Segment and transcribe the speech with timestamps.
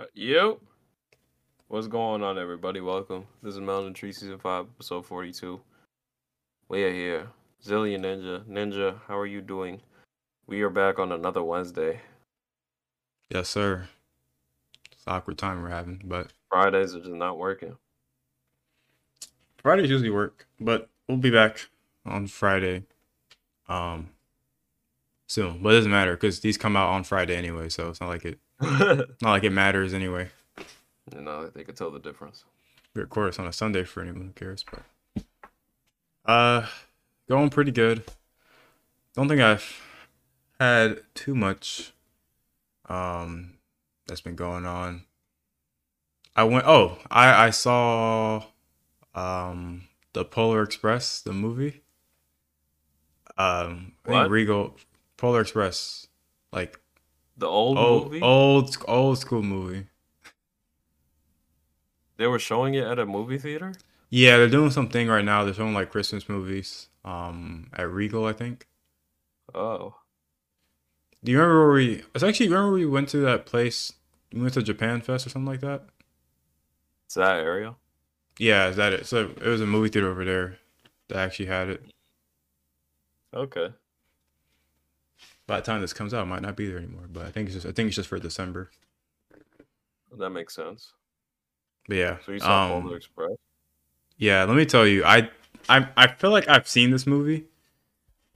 [0.00, 0.58] Uh, yo,
[1.68, 2.80] what's going on, everybody?
[2.80, 3.26] Welcome.
[3.42, 5.60] This is Melanintry Season 5, Episode 42.
[6.70, 7.28] We are here.
[7.62, 8.42] Zillion Ninja.
[8.46, 9.82] Ninja, how are you doing?
[10.46, 12.00] We are back on another Wednesday.
[13.28, 13.88] Yes, sir.
[14.90, 17.76] It's an awkward time we're having, but Fridays are just not working.
[19.58, 20.46] Fridays usually work.
[20.58, 21.68] But we'll be back
[22.06, 22.84] on Friday,
[23.68, 24.08] um,
[25.28, 25.62] soon.
[25.62, 28.24] But it doesn't matter because these come out on Friday anyway, so it's not like
[28.24, 30.28] it, not like it matters anyway.
[31.14, 32.44] You know, they could tell the difference.
[32.94, 35.24] We record this on a Sunday for anyone who cares, but
[36.24, 36.66] uh,
[37.28, 38.02] going pretty good.
[39.14, 39.80] Don't think I've
[40.58, 41.92] had too much
[42.88, 43.54] um
[44.06, 45.04] that's been going on.
[46.36, 46.66] I went.
[46.66, 48.44] Oh, I I saw
[49.14, 51.82] um the Polar Express, the movie.
[53.38, 54.76] Um, I think Regal
[55.16, 56.08] Polar Express,
[56.52, 56.80] like
[57.40, 58.20] The old old movie?
[58.20, 59.86] old old school movie.
[62.18, 63.72] They were showing it at a movie theater?
[64.10, 65.44] Yeah, they're doing something right now.
[65.44, 68.66] They're showing like Christmas movies um at Regal, I think.
[69.54, 69.94] Oh.
[71.24, 72.02] Do you remember where we?
[72.14, 73.94] It's actually remember we went to that place.
[74.34, 75.84] We went to Japan Fest or something like that.
[77.06, 77.74] It's that area?
[78.38, 79.06] Yeah, is that it?
[79.06, 80.58] So it was a movie theater over there
[81.08, 81.84] that actually had it.
[83.32, 83.68] Okay.
[85.50, 87.08] By the time this comes out, it might not be there anymore.
[87.12, 88.70] But I think it's just I think it's just for December.
[90.16, 90.92] That makes sense.
[91.88, 93.32] But yeah, So you saw um, Polar Express?
[94.16, 94.44] yeah.
[94.44, 95.28] Let me tell you, I
[95.68, 97.46] I I feel like I've seen this movie,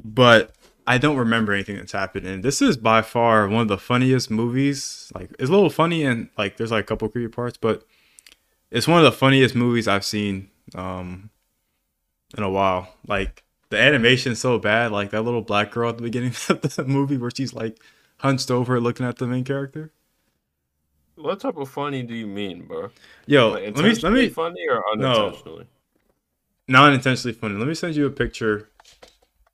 [0.05, 0.57] but
[0.89, 2.27] I don't remember anything that's happened.
[2.27, 5.13] And this is by far one of the funniest movies.
[5.15, 7.87] Like it's a little funny and like there's like a couple creepy parts, but
[8.73, 11.31] it's one of the funniest movies I've seen um
[12.37, 12.93] in a while.
[13.07, 14.93] Like the animation's so bad.
[14.93, 17.79] Like that little black girl at the beginning of the movie where she's like
[18.19, 19.93] hunched over looking at the main character.
[21.17, 22.91] What type of funny do you mean, bro?
[23.27, 25.39] Yo, Like, let me let me funny or No.
[26.67, 27.55] not intentionally funny.
[27.57, 28.69] Let me send you a picture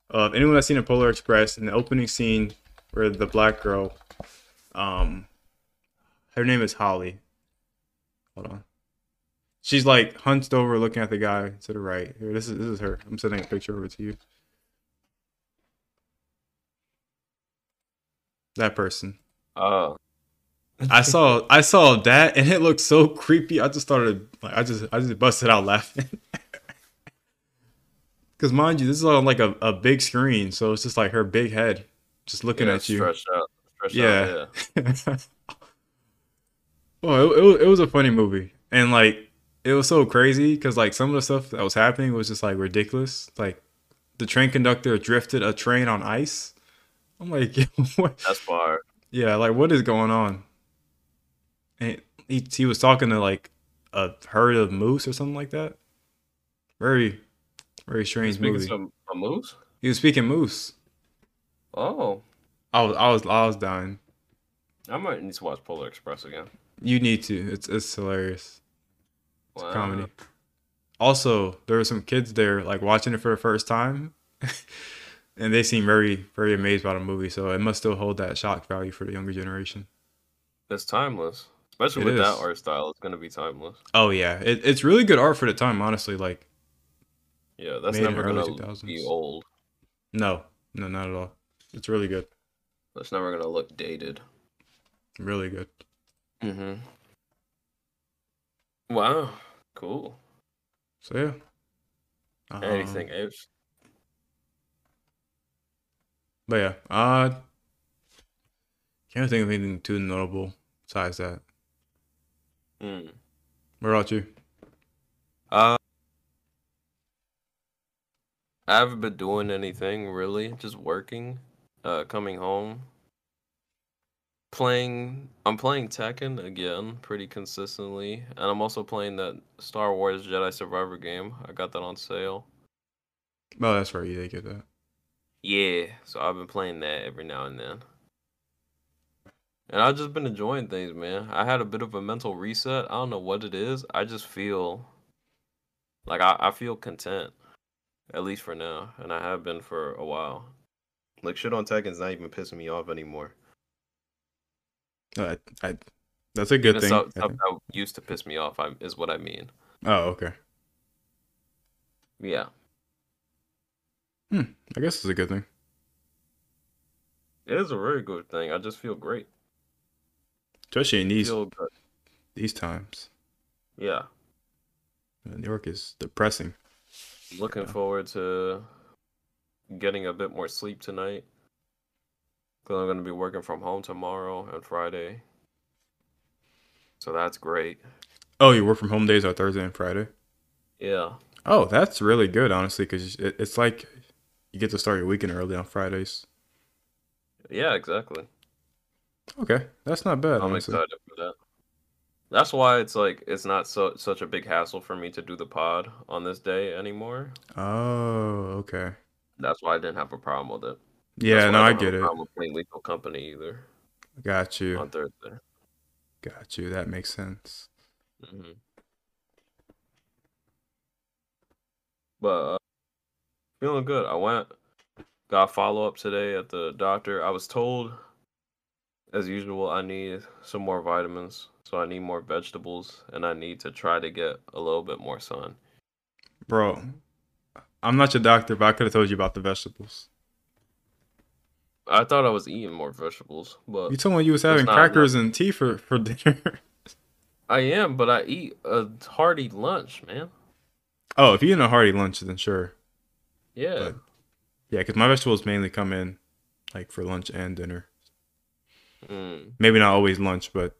[0.09, 2.53] of anyone that's seen a Polar Express in the opening scene
[2.93, 3.93] where the black girl,
[4.75, 5.27] um,
[6.35, 7.19] her name is Holly.
[8.35, 8.65] Hold on.
[9.63, 12.15] She's like hunched over, looking at the guy to the right.
[12.19, 12.99] Here, this is this is her.
[13.07, 14.17] I'm sending a picture over to you.
[18.57, 19.19] That person.
[19.57, 19.97] Oh.
[20.91, 23.61] I saw I saw that and it looked so creepy.
[23.61, 26.09] I just started like I just I just busted out laughing.
[28.39, 31.13] Cause mind you, this is on like a, a big screen, so it's just like
[31.13, 31.85] her big head
[32.25, 32.97] just looking yeah, at you.
[32.97, 33.51] Stretched out.
[33.77, 34.47] Stretched Yeah.
[34.77, 35.17] out, yeah.
[37.03, 39.30] well, it, it, it was a funny movie, and like
[39.65, 42.43] it was so crazy because like some of the stuff that was happening was just
[42.43, 43.31] like ridiculous.
[43.37, 43.63] Like
[44.19, 46.55] the train conductor drifted a train on ice.
[47.21, 47.55] I'm like,
[47.97, 48.19] what?
[48.19, 48.81] That's fire.
[49.11, 50.45] Yeah, like what is going on?
[51.79, 53.51] And he he was talking to like
[53.93, 55.77] a herd of moose or something like that.
[56.79, 57.21] Very,
[57.87, 58.67] very strange Speaking movie.
[58.67, 59.55] some a moose?
[59.83, 60.75] He was speaking moose.
[61.75, 62.23] Oh,
[62.73, 63.99] I was I was I was dying.
[64.89, 66.47] I might need to watch Polar Express again.
[66.83, 67.53] You need to.
[67.53, 68.60] It's it's hilarious.
[69.61, 69.73] It's Wow.
[69.73, 70.07] comedy.
[70.99, 74.15] Also, there were some kids there like watching it for the first time,
[75.37, 77.31] and they seem very very amazed by the movie.
[77.31, 79.87] So it must still hold that shock value for the younger generation.
[80.71, 82.91] It's timeless, especially It with that art style.
[82.91, 83.77] It's gonna be timeless.
[83.93, 85.83] Oh yeah, it, it's really good art for the time.
[85.83, 86.47] Honestly, like
[87.59, 88.85] Yeah, that's never gonna 2000s.
[88.85, 89.45] be old.
[90.13, 90.45] no,
[90.75, 91.33] no, not at all.
[91.73, 92.27] It's really good.
[92.95, 94.21] That's never gonna look dated.
[95.19, 95.69] Really good.
[96.43, 96.81] Mm-hmm.
[98.91, 99.31] Wow.
[99.75, 100.19] Cool.
[101.01, 101.33] So yeah.
[102.51, 103.47] Um, Anything else?
[106.49, 107.31] But yeah, uh,
[109.13, 110.53] can't think of anything too notable
[110.87, 111.41] besides that.
[112.83, 113.11] Mm.
[113.79, 114.27] What about you?
[115.51, 115.77] Uh,
[118.67, 120.53] I haven't been doing anything really.
[120.59, 121.39] Just working.
[121.85, 122.83] Uh, coming home.
[124.53, 125.29] Playing.
[125.47, 130.97] I'm playing Tekken again, pretty consistently, and I'm also playing that Star Wars Jedi Survivor
[130.97, 131.35] game.
[131.47, 132.45] I got that on sale.
[133.61, 134.09] Oh, that's right.
[134.09, 134.63] Yeah, they get that.
[135.43, 137.83] Yeah, so I've been playing that every now and then.
[139.71, 141.29] And I've just been enjoying things, man.
[141.31, 142.87] I had a bit of a mental reset.
[142.87, 143.85] I don't know what it is.
[143.95, 144.85] I just feel
[146.07, 147.33] like I, I feel content.
[148.13, 148.93] At least for now.
[148.99, 150.45] And I have been for a while.
[151.23, 153.33] Like shit on Tekken's not even pissing me off anymore.
[155.19, 155.79] Uh, I, I,
[156.35, 156.89] that's a good thing.
[156.89, 159.51] Stuff, stuff that used to piss me off I, is what I mean.
[159.85, 160.33] Oh, okay.
[162.21, 162.47] Yeah.
[164.33, 165.45] I guess it's a good thing.
[167.47, 168.53] It is a very good thing.
[168.53, 169.27] I just feel great.
[170.69, 171.33] Especially in these
[172.37, 173.11] these times.
[173.77, 174.03] Yeah.
[175.25, 176.55] New York is depressing.
[177.39, 178.63] Looking forward to
[179.79, 181.25] getting a bit more sleep tonight.
[182.63, 185.23] Because I'm going to be working from home tomorrow and Friday.
[186.99, 187.79] So that's great.
[188.39, 190.09] Oh, you work from home days are Thursday and Friday?
[190.79, 191.15] Yeah.
[191.47, 193.87] Oh, that's really good, honestly, because it, it's like
[194.53, 196.27] you get to start your weekend early on Fridays.
[197.49, 198.25] Yeah, exactly.
[199.39, 200.41] Okay, that's not bad.
[200.41, 200.75] I'm honestly.
[200.75, 201.35] excited for that.
[202.31, 205.37] That's why it's like it's not so such a big hassle for me to do
[205.37, 207.33] the pod on this day anymore.
[207.57, 208.93] Oh, okay.
[209.39, 210.79] That's why I didn't have a problem with it.
[211.21, 212.01] Yeah, That's no, I don't get it.
[212.01, 213.61] problem with playing Lethal Company either
[214.23, 214.79] Got you.
[214.79, 215.37] on Thursday.
[216.23, 216.69] Got you.
[216.71, 217.69] That makes sense.
[218.25, 218.53] Mm-hmm.
[222.21, 222.59] But uh,
[223.61, 224.07] feeling good.
[224.07, 224.49] I went,
[225.31, 227.25] got follow up today at the doctor.
[227.25, 227.93] I was told,
[229.15, 231.49] as usual, I need some more vitamins.
[231.65, 234.99] So I need more vegetables, and I need to try to get a little bit
[234.99, 235.55] more sun.
[236.49, 236.83] Bro,
[237.83, 240.09] I'm not your doctor, but I could have told you about the vegetables.
[241.87, 245.15] I thought I was eating more vegetables, but You told me you was having crackers
[245.15, 246.61] and tea for, for dinner.
[247.49, 247.97] I am.
[247.97, 250.31] But I eat a hearty lunch, man.
[251.17, 252.75] oh, if you eat a hearty lunch, then sure.
[253.55, 253.79] Yeah.
[253.79, 253.97] But-
[254.71, 256.19] Yeah, because my vegetables mainly come in
[256.75, 257.87] like for lunch and dinner.
[259.09, 259.53] Mm.
[259.59, 260.77] Maybe not always lunch, but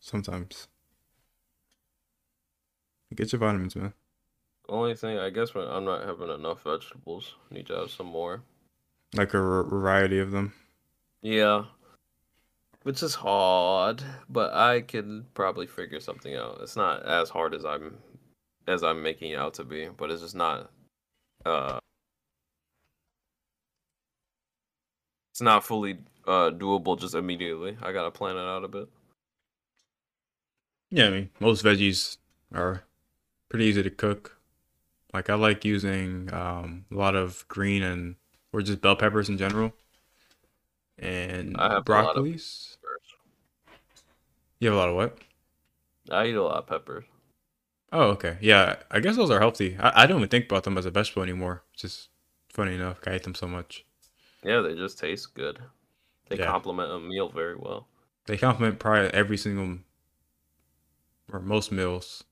[0.00, 0.66] sometimes.
[3.14, 3.92] Get your vitamins, man.
[4.68, 8.42] Only thing I guess when I'm not having enough vegetables, need to have some more.
[9.14, 10.54] Like a r- variety of them.
[11.22, 11.64] Yeah.
[12.82, 16.58] Which is hard, but I could probably figure something out.
[16.62, 17.98] It's not as hard as I'm
[18.66, 20.70] as I'm making it out to be, but it's just not
[21.44, 21.78] uh
[25.32, 27.76] it's not fully uh doable just immediately.
[27.82, 28.88] I gotta plan it out a bit.
[30.90, 32.18] Yeah, I mean, most veggies
[32.52, 32.84] are
[33.48, 34.38] pretty easy to cook.
[35.14, 38.16] Like I like using um, a lot of green and
[38.52, 39.72] or just bell peppers in general,
[40.98, 42.76] and I have a broccolis.
[44.60, 45.18] You have a lot of what?
[46.10, 47.04] I eat a lot of peppers.
[47.92, 48.38] Oh, okay.
[48.40, 49.76] Yeah, I guess those are healthy.
[49.78, 52.08] I, I don't even think about them as a vegetable anymore, which is
[52.48, 52.98] funny enough.
[53.06, 53.84] I eat them so much.
[54.44, 55.58] Yeah, they just taste good.
[56.28, 56.46] They Yeah.
[56.46, 57.88] complement a meal very well.
[58.26, 59.78] They complement probably every single
[61.32, 62.24] or most meals.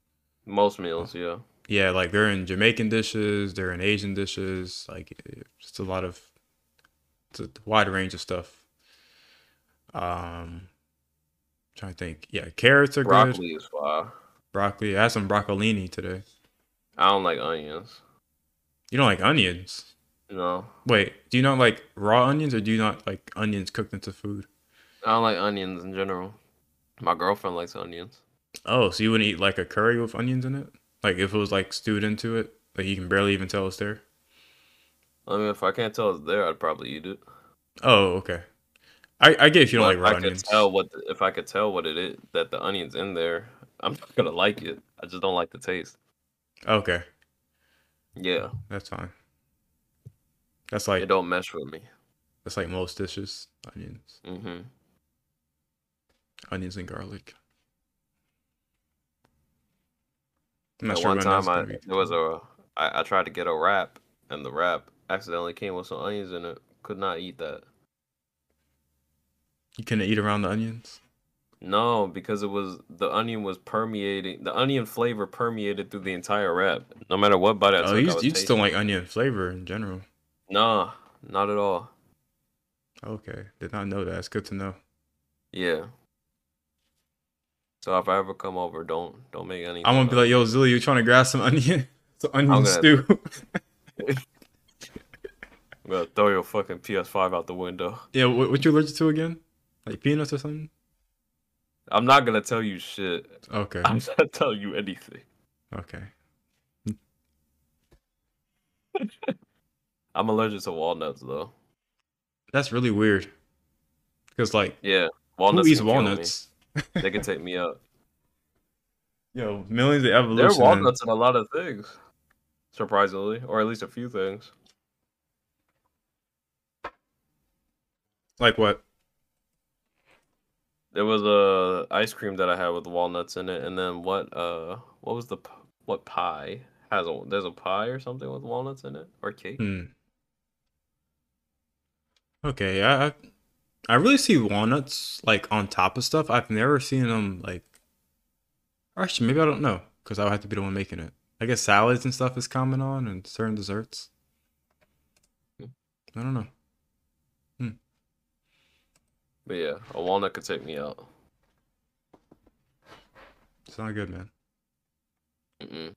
[0.47, 1.39] Most meals, yeah.
[1.71, 5.23] Yeah, like they're in Jamaican dishes, they're in Asian dishes, like
[5.61, 6.21] just a lot of
[7.31, 8.65] it's a wide range of stuff.
[9.95, 10.63] Um
[11.77, 12.27] trying to think.
[12.31, 13.11] Yeah, carrots are good.
[13.11, 14.13] Broccoli is fire.
[14.53, 14.99] Broccoli.
[14.99, 16.25] I had some broccolini today.
[16.99, 18.01] I don't like onions.
[18.91, 19.95] You don't like onions.
[20.29, 20.67] No.
[20.87, 24.13] Wait, do you not like raw onions or do you not like onions cooked into
[24.13, 24.47] food?
[25.07, 26.35] I don't like onions in general.
[27.01, 28.23] My girlfriend likes onions.
[28.67, 30.67] Oh, so you wouldn't eat like a curry with onions in it?
[31.03, 33.77] Like if it was like stewed into it, like you can barely even tell it's
[33.77, 34.03] there?
[35.27, 37.21] I mean, if I can't tell it's there, I'd probably eat it.
[37.83, 38.43] Oh, okay.
[39.21, 40.43] I, I get if you don't But like raw I onions.
[40.43, 43.15] could tell what the, if I could tell what it is that the onion's in
[43.15, 43.49] there,
[43.81, 44.81] I'm not gonna like it.
[45.03, 45.97] I just don't like the taste.
[46.67, 47.03] Okay,
[48.15, 49.11] Yeah, that's fine.
[50.71, 51.81] That's like it don't mesh with me.
[52.45, 53.49] that's like most dishes.
[53.75, 54.21] Onions.
[54.25, 54.61] Mm hmm
[56.51, 57.33] Onions and garlic.
[57.33, 57.39] I'm
[60.83, 62.41] At sure one time, I there was a
[62.77, 63.99] I, I tried to get a wrap,
[64.31, 66.59] and the wrap accidentally came with some onions in it.
[66.83, 67.63] Could not eat that.
[69.77, 71.01] You couldn't eat around the onions?
[71.61, 74.45] No, because it was the onion was permeating.
[74.45, 76.83] The onion flavor permeated through the entire wrap.
[77.11, 79.05] No matter what bite I oh, took, Oh, I you, was you just like onion
[79.05, 80.01] flavor in general.
[80.49, 80.93] Nah,
[81.29, 81.91] not at all.
[83.05, 84.19] Okay, did not know that.
[84.19, 84.75] It's good to know.
[85.53, 85.87] Yeah.
[87.83, 89.85] So if I ever come over, don't don't make any.
[89.87, 92.67] I'm gonna be like, yo, Zilly, you trying to grab some onion, some onion gonna-
[92.67, 93.07] stew?
[94.09, 97.99] I'm gonna throw your fucking PS5 out the window.
[98.13, 99.39] yeah, what, what you allergic to again?
[99.87, 100.69] Like peanuts or something?
[101.91, 103.27] I'm not gonna tell you shit.
[103.53, 105.23] Okay, I'm not gonna tell you anything.
[105.77, 106.03] okay.
[110.15, 111.51] I'm allergic to walnuts though.
[112.53, 113.29] That's really weird.
[114.29, 115.09] Because like, Yeah,
[115.39, 115.69] who walnuts.
[115.69, 115.93] eats can me.
[115.93, 116.49] walnuts?
[116.95, 117.81] They can take me out.
[119.35, 120.37] Yo, millions of evolution.
[120.37, 121.87] There are and- walnuts in a lot of things,
[122.73, 124.51] surprisingly, or at least a few things.
[128.39, 128.83] Like what?
[130.93, 134.35] There was a ice cream that I had with walnuts in it, and then what?
[134.37, 135.37] Uh, what was the
[135.85, 137.21] what pie has a?
[137.27, 139.59] There's a pie or something with walnuts in it, or cake.
[139.59, 139.83] Hmm.
[142.45, 143.15] Okay, I, I
[143.89, 146.31] I really see walnuts like on top of stuff.
[146.31, 147.65] I've never seen them like.
[148.97, 151.13] Actually, maybe I don't know because I would have to be the one making it.
[151.41, 154.11] I guess salads and stuff is common on and certain desserts.
[155.61, 156.47] I don't know.
[157.59, 157.69] Hmm.
[159.47, 161.07] But yeah, a walnut could take me out.
[163.67, 164.29] It's not good, man.
[165.63, 165.93] Mm-mm.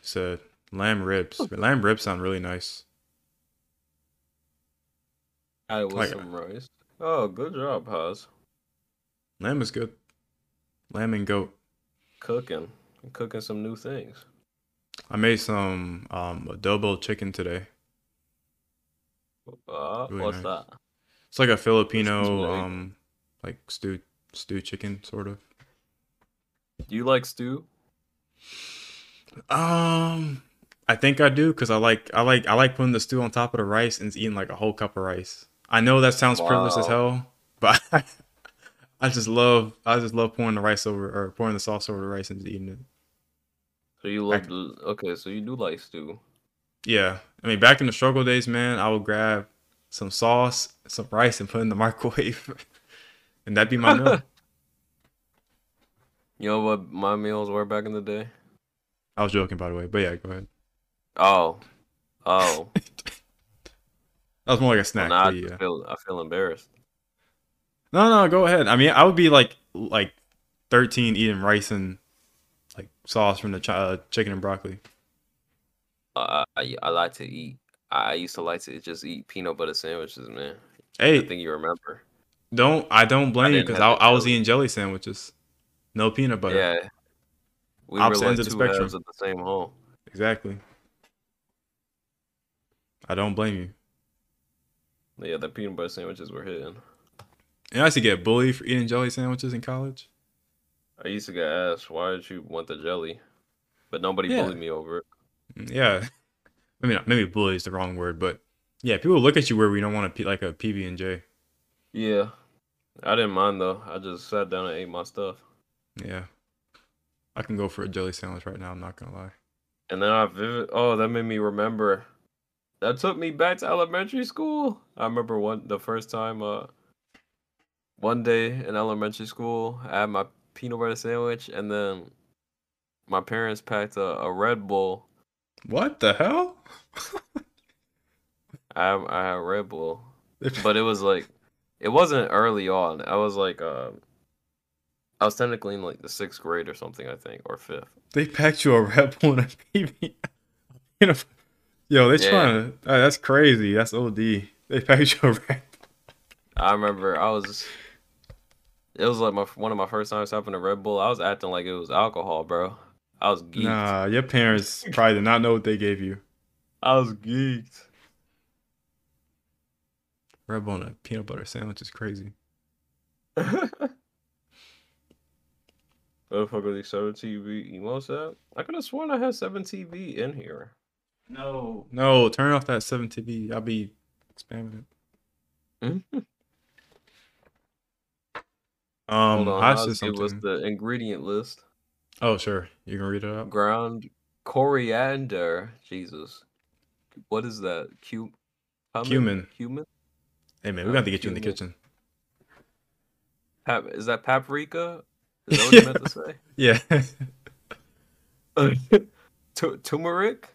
[0.00, 0.38] So
[0.72, 1.40] lamb ribs.
[1.50, 2.84] Lamb ribs sound really nice.
[5.68, 6.66] I with Like- some rice.
[7.00, 8.26] Oh, good job, Haas.
[9.40, 9.92] Lamb is good.
[10.92, 11.54] Lamb and goat.
[12.20, 12.72] Cooking,
[13.12, 14.24] cooking some new things.
[15.10, 17.66] I made some um adobo chicken today.
[19.68, 20.44] Uh, Really what's nice.
[20.66, 20.78] that?
[21.28, 22.96] It's like a Filipino um
[23.42, 24.00] like stew
[24.32, 25.38] stew chicken sort of.
[26.88, 27.64] Do you like stew?
[29.48, 30.42] Um
[30.88, 33.30] I think I do because I like I like I like putting the stew on
[33.30, 35.46] top of the rice and eating like a whole cup of rice.
[35.68, 37.26] I know that sounds privileged as hell,
[37.60, 37.80] but
[39.00, 42.00] I just love I just love pouring the rice over or pouring the sauce over
[42.00, 42.78] the rice and just eating it.
[44.02, 45.14] So you love the okay?
[45.14, 46.18] So you do like stew.
[46.86, 47.18] Yeah.
[47.42, 49.46] I mean back in the struggle days, man, I would grab
[49.90, 52.66] some sauce, some rice and put it in the microwave.
[53.46, 54.22] and that'd be my meal.
[56.40, 58.28] You know what my meals were back in the day?
[59.16, 60.46] I was joking by the way, but yeah, go ahead.
[61.16, 61.58] Oh,
[62.24, 62.68] oh.
[64.48, 65.08] That was more like a well, snack.
[65.08, 65.58] now I yeah.
[65.58, 66.68] feel I feel embarrassed.
[67.92, 68.68] No, no, go ahead.
[68.68, 70.12] I mean, I would be like like
[70.70, 71.98] 13 eating rice and
[72.76, 74.80] like sauce from the chi- uh, chicken and broccoli.
[76.16, 77.58] Uh, I I like to eat.
[77.90, 80.56] I used to like to just eat peanut butter sandwiches, man.
[81.16, 82.02] I Hey, think you remember.
[82.54, 85.32] don't I don't blame you because I, I was eating jelly sandwiches,
[85.94, 86.70] no peanut butter.
[86.74, 86.88] Yeah.
[87.88, 88.86] We Opposite were like ends of the spectrum.
[88.94, 89.74] of the same hole.
[90.06, 90.58] Exactly.
[93.08, 93.74] I don't blame you.
[95.20, 96.76] Yeah, the peanut butter sandwiches were hitting.
[97.72, 100.08] And I used to get bullied for eating jelly sandwiches in college.
[101.04, 103.20] I used to get asked, "Why did you want the jelly?"
[103.90, 104.42] But nobody Yeah.
[104.44, 105.04] bullied me over it.
[105.54, 106.08] Mm, Yeah,
[106.82, 108.40] I mean maybe bully is the wrong word, but
[108.82, 111.24] yeah, people look at you where we don't want to like a PB and J.
[111.92, 112.30] Yeah,
[113.02, 113.82] I didn't mind though.
[113.86, 115.36] I just sat down and ate my stuff.
[116.04, 116.24] Yeah,
[117.34, 118.70] I can go for a jelly sandwich right now.
[118.70, 119.32] I'm not gonna lie.
[119.90, 120.68] And then I vivid.
[120.72, 122.04] Oh, that made me remember.
[122.80, 124.80] That took me back to elementary school.
[124.96, 126.42] I remember one the first time.
[126.42, 126.66] Uh,
[127.98, 132.10] one day in elementary school, I had my peanut butter sandwich, and then
[133.08, 135.06] my parents packed a, a Red Bull.
[135.66, 136.56] What the hell?
[138.76, 140.00] I had, I had Red Bull,
[140.62, 141.28] but it was like,
[141.80, 143.02] it wasn't early on.
[143.02, 143.90] I was like, uh,
[145.20, 147.88] I was technically in like the sixth grade or something, I think, or fifth.
[148.12, 150.14] They packed you a Red Bull and a PB.
[151.00, 151.14] You know,
[151.88, 152.30] yo, they Yeah.
[152.30, 152.90] trying to.
[152.90, 153.74] uh, that's crazy.
[153.74, 154.16] That's OD.
[154.68, 155.62] They packed your a Red.
[156.56, 157.66] I remember I was.
[158.94, 160.98] It was like my one of my first times having a Red Bull.
[160.98, 162.76] I was acting like it was alcohol, bro.
[163.20, 163.64] I was geeked.
[163.64, 166.18] Nah, your parents probably did not know what they gave you.
[166.82, 167.84] I was geeked.
[170.46, 172.32] Red Bull and a peanut butter sandwich is crazy.
[173.36, 173.90] Motherfucker,
[176.76, 178.34] the seven TV emo set.
[178.56, 180.72] I could have sworn I had seven TV in here.
[181.28, 183.52] No, no, turn off that seven TV.
[183.52, 183.92] I'll be
[184.36, 184.84] spamming it.
[186.12, 186.24] Mhm.
[189.08, 190.40] Um, Hold on, I Oz, said give us something.
[190.40, 191.60] the ingredient list.
[192.20, 192.68] Oh, sure.
[192.84, 193.48] You can read it out.
[193.50, 194.10] Ground
[194.44, 195.72] coriander.
[195.88, 196.44] Jesus,
[197.28, 197.88] what is that?
[198.02, 198.32] Cu-
[199.04, 199.46] Cumin.
[199.56, 199.84] Cumin.
[200.62, 201.74] Hey man, we Uh, got to get you in the kitchen.
[203.64, 205.04] Pap- is that paprika?
[205.46, 206.34] Is that what you meant to say?
[206.56, 206.80] Yeah.
[209.54, 210.48] Tu- turmeric.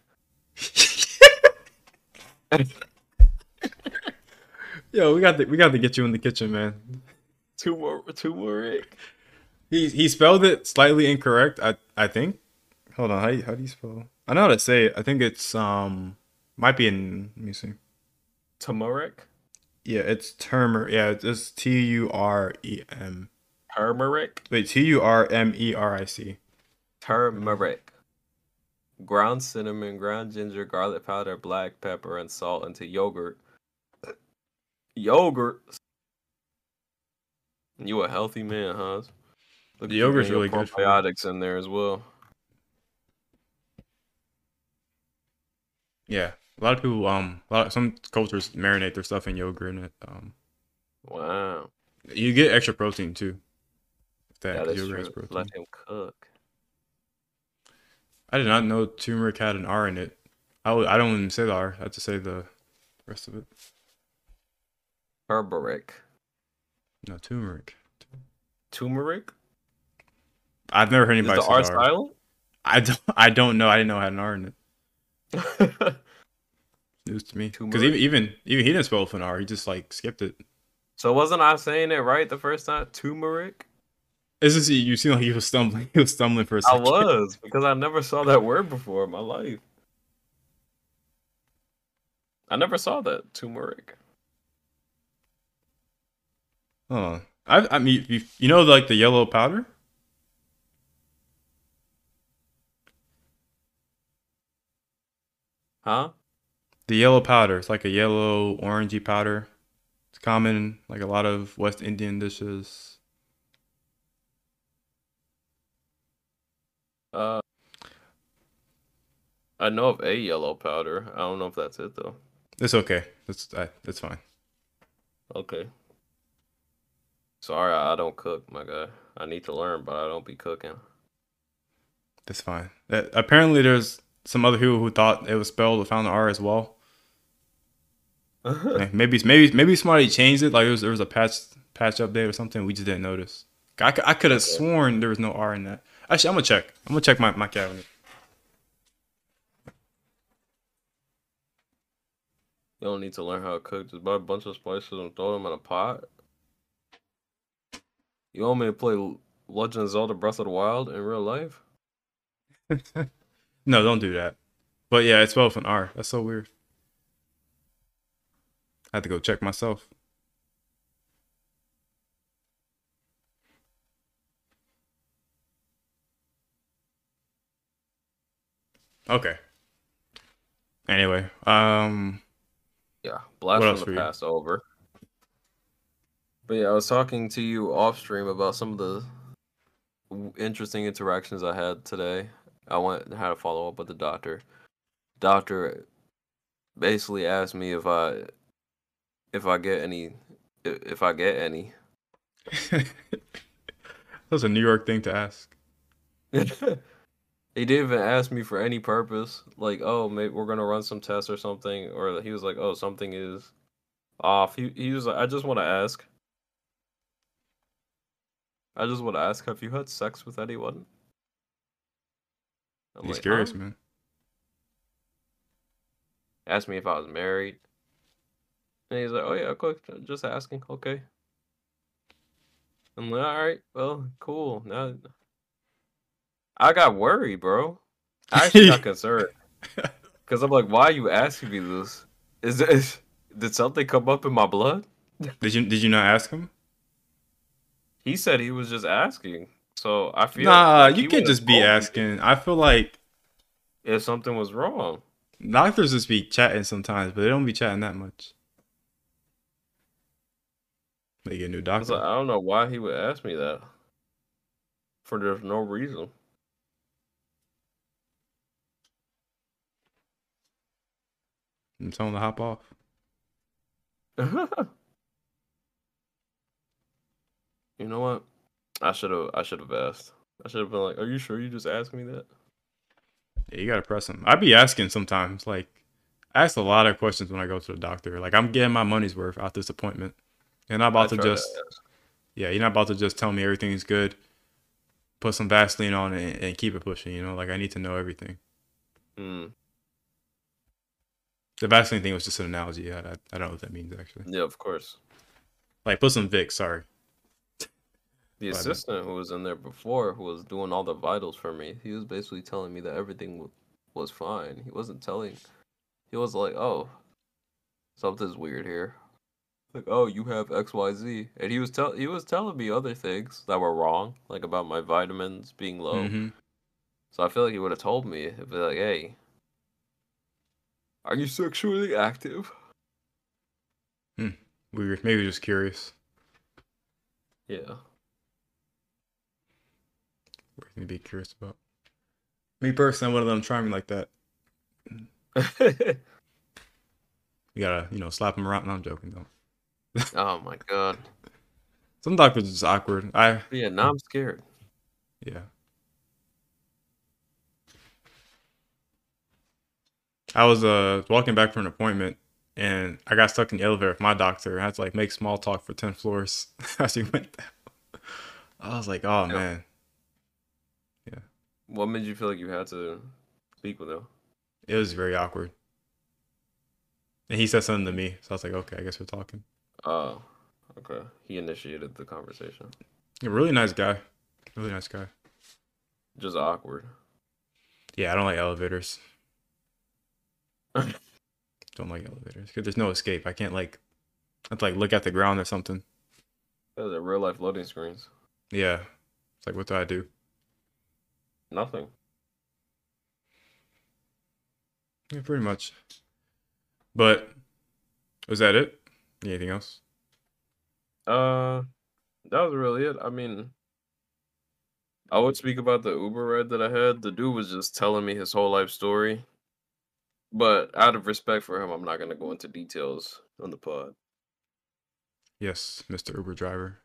[4.92, 6.74] Yo, we got to we got to get you in the kitchen, man.
[7.58, 8.96] Turmeric.
[9.70, 11.58] He he spelled it slightly incorrect.
[11.60, 12.38] I I think.
[12.96, 13.20] Hold on.
[13.20, 14.04] How you- how do you spell?
[14.28, 14.94] I know how to say it.
[14.96, 16.16] I think it's um
[16.56, 17.30] might be in.
[17.36, 17.72] Let me see.
[18.60, 19.26] Turmeric.
[19.84, 20.88] Yeah, it's turmer.
[20.88, 23.28] Yeah, it's T U R E M.
[23.76, 24.42] Turmeric.
[24.50, 26.38] Wait, T U R M E R I C.
[27.00, 27.83] Turmeric.
[29.04, 33.38] Ground cinnamon, ground ginger, garlic powder, black pepper, and salt into yogurt.
[34.96, 35.62] Yogurt.
[37.78, 39.02] You a healthy man, huh?
[39.80, 40.70] Look The yogurt's really good.
[40.70, 42.02] Probiotics in there as well.
[46.06, 49.74] Yeah, a lot of people um a lot, some cultures marinate their stuff in yogurt
[49.74, 50.34] and it um
[51.08, 51.70] Wow.
[52.12, 53.38] you get extra protein too.
[54.40, 55.26] That That is yogurt has true.
[55.26, 55.36] protein.
[55.36, 56.28] Let him cook.
[58.34, 60.18] I did not know turmeric had an R in it.
[60.64, 61.76] I, I don't even say the R.
[61.78, 62.44] I have to say the
[63.06, 63.44] rest of it.
[65.30, 65.94] Herberic.
[67.08, 67.76] No, turmeric.
[68.72, 69.32] Turmeric?
[70.72, 71.64] I've never heard Is anybody the say R R.
[71.64, 72.12] silent?
[72.64, 73.00] I don't.
[73.16, 73.68] I don't know.
[73.68, 74.52] I didn't know it had an R in
[75.32, 75.94] it.
[77.06, 77.52] News to me.
[77.56, 79.38] Because even even even he didn't spell it with an R.
[79.38, 80.34] He just like skipped it.
[80.96, 82.86] so wasn't I saying it right the first time?
[82.92, 83.68] Turmeric?
[84.40, 85.88] It's just you seem like he was stumbling.
[85.94, 86.86] He was stumbling for a second.
[86.86, 89.60] I was because I never saw that word before in my life.
[92.48, 93.96] I never saw that turmeric.
[96.90, 97.22] On.
[97.46, 99.66] I I mean you, you know like the yellow powder.
[105.82, 106.10] Huh?
[106.86, 107.58] The yellow powder.
[107.58, 109.48] It's like a yellow orangey powder.
[110.10, 112.93] It's common like a lot of West Indian dishes.
[117.14, 117.40] Uh,
[119.60, 121.06] I know of a yellow powder.
[121.14, 122.16] I don't know if that's it though.
[122.60, 123.04] It's okay.
[123.26, 123.46] That's
[123.84, 124.18] that's fine.
[125.34, 125.66] Okay.
[127.40, 128.86] Sorry, I don't cook, my guy.
[129.16, 130.72] I need to learn, but I don't be cooking.
[132.26, 132.70] That's fine.
[132.88, 136.40] That, apparently, there's some other people who thought it was spelled without an R as
[136.40, 136.76] well.
[138.46, 140.52] Eh, Maybe maybe maybe somebody changed it.
[140.52, 141.32] Like it was, there was a patch
[141.74, 142.66] patch update or something.
[142.66, 143.44] We just didn't notice.
[143.80, 144.56] I, I could have Okay.
[144.56, 145.82] sworn there was no R in that.
[146.08, 146.66] Actually, I'm gonna check.
[146.86, 147.86] I'm gonna check my, my cabinet.
[152.80, 153.90] You don't need to learn how to cook.
[153.90, 156.04] Just buy a bunch of spices and throw them in a pot.
[158.34, 159.16] You want me to play
[159.48, 161.62] Legend of Zelda Breath of the Wild in real life?
[163.66, 164.36] no, don't do that.
[164.90, 165.92] But yeah, it's spelled with an R.
[165.94, 166.48] That's so weird.
[168.92, 169.88] I had to go check myself.
[179.08, 179.36] Okay.
[180.88, 182.20] Anyway, um,
[183.02, 183.98] Yeah, blast What from the you?
[183.98, 184.62] past over.
[186.46, 189.04] But yeah, I was talking to you off stream about some of the
[190.36, 192.28] interesting interactions I had today.
[192.68, 194.42] I went and had a follow up with the doctor.
[195.20, 195.86] Doctor
[196.78, 198.24] basically asked me if I
[199.32, 200.14] if I get any
[200.64, 201.72] if I get any.
[202.70, 205.54] that's a New York thing to ask.
[207.54, 209.42] he didn't even ask me for any purpose.
[209.56, 211.90] Like, oh, maybe we're gonna run some tests or something.
[211.90, 213.52] Or he was like, oh, something is
[214.20, 214.56] off.
[214.56, 216.04] He he was like, I just want to ask.
[218.76, 220.84] I just want to ask, have you had sex with anyone?
[222.96, 223.74] I'm He's like, curious, "Huh?" man.
[226.46, 227.58] Asked me if I was married.
[228.90, 230.62] And he's like, oh yeah, quick, just asking.
[230.68, 231.02] Okay.
[232.96, 234.62] I'm like, all right, well, cool.
[234.64, 234.94] Now,
[236.56, 237.78] I got worried, bro.
[238.32, 239.28] I actually got concerned
[240.24, 242.06] because I'm like, why are you asking me this?
[242.42, 242.98] Is, is
[243.36, 244.86] did something come up in my blood?
[245.40, 246.50] Did you did you not ask him?
[248.04, 251.60] He said he was just asking, so I feel Nah, like you can't just be
[251.62, 252.20] asking.
[252.20, 252.98] I feel like
[253.84, 255.02] if something was wrong.
[255.50, 258.32] doctors just be chatting sometimes, but they don't be chatting that much.
[261.24, 263.60] They get new I like, I don't know why he would ask me that
[265.04, 266.10] for there's no reason.
[271.84, 272.74] I'm telling him to hop off.
[277.78, 278.22] you know what?
[278.80, 279.30] I should have.
[279.34, 280.12] I should have asked.
[280.44, 282.26] I should have been like, "Are you sure you just asked me that?"
[283.52, 284.22] Yeah, you gotta press him.
[284.26, 285.46] I'd be asking sometimes.
[285.46, 285.66] Like,
[286.34, 288.18] I ask a lot of questions when I go to the doctor.
[288.20, 290.14] Like, I'm getting my money's worth out this appointment,
[290.68, 291.80] and I'm about I to just ask.
[292.34, 294.14] yeah, you're not about to just tell me everything's good.
[295.20, 297.14] Put some Vaseline on it and, and keep it pushing.
[297.14, 298.38] You know, like I need to know everything.
[299.18, 299.52] Mm,
[301.60, 302.92] The Vaseline thing was just an analogy.
[302.92, 304.24] I, I, I don't know what that means actually.
[304.28, 304.98] yeah, of course.
[305.86, 306.52] Like, put some Vicks.
[306.52, 306.82] Sorry.
[308.40, 311.52] The But- assistant who was in there before, who was doing all the vitals for
[311.52, 313.50] me, he was basically telling me that everything w-
[313.94, 314.60] was fine.
[314.64, 315.36] He wasn't telling.
[316.10, 316.88] He was like, "Oh,
[317.96, 318.96] something's weird here."
[319.72, 322.70] Like, "Oh, you have X, Y, Z," and he was tell he was telling me
[322.70, 326.02] other things that were wrong, like about my vitamins being low.
[326.04, 326.32] Mhm.
[327.12, 329.14] So I feel like he would have told me, if be like, "Hey,
[331.04, 332.50] are you sexually active?"
[334.18, 334.30] Hmm.
[334.72, 335.04] Weird.
[335.04, 335.92] Maybe just curious.
[337.48, 337.76] Yeah.
[340.56, 341.56] What can you be curious about?
[342.60, 344.08] Me personally, I'm one of them trying me like that.
[347.54, 348.66] You gotta, you know, slap him around.
[348.66, 350.02] No, I'm joking though.
[350.16, 350.98] oh my god.
[352.02, 353.10] Some doctors are just awkward.
[353.14, 354.42] I yeah, now I'm scared.
[355.24, 355.42] yeah.
[360.34, 362.16] I was uh walking back from an appointment
[362.56, 364.60] and I got stuck in the elevator with my doctor.
[364.60, 368.00] I had to like make small talk for ten floors as we went down.
[368.60, 369.32] I was like, oh Yeah.
[369.32, 369.64] man,
[371.06, 371.18] Yeah.
[371.66, 373.00] What made you feel like you had to
[373.56, 374.06] speak with him?
[374.66, 375.50] it was very awkward.
[377.28, 379.42] And he said something to me, so I was like, okay, I guess we're talking.
[379.84, 380.22] Oh,
[380.78, 381.04] okay.
[381.26, 382.66] He initiated the conversation.
[383.22, 383.98] A really nice guy,
[384.56, 385.06] really nice guy.
[386.18, 386.84] Just awkward.
[387.96, 388.98] Yeah, I don't like elevators.
[390.74, 393.26] Don't like elevators because there's no escape.
[393.26, 393.78] I can't like,
[394.44, 395.82] I have to like look at the ground or something.
[396.76, 398.08] Those are real life loading screens.
[398.50, 398.80] Yeah,
[399.38, 400.06] it's like, what do I do?
[401.50, 401.86] Nothing.
[405.12, 405.72] Yeah, pretty much.
[406.96, 407.30] But
[408.28, 408.80] was that it?
[409.24, 409.80] Anything else?
[411.06, 411.62] Uh,
[412.30, 412.96] that was really it.
[413.02, 413.50] I mean,
[415.12, 417.02] I would speak about the Uber ride that I had.
[417.02, 419.24] The dude was just telling me his whole life story.
[420.34, 423.94] But out of respect for him, I'm not gonna go into details on the pod.
[425.38, 426.14] Yes, Mr.
[426.16, 426.78] Uber driver.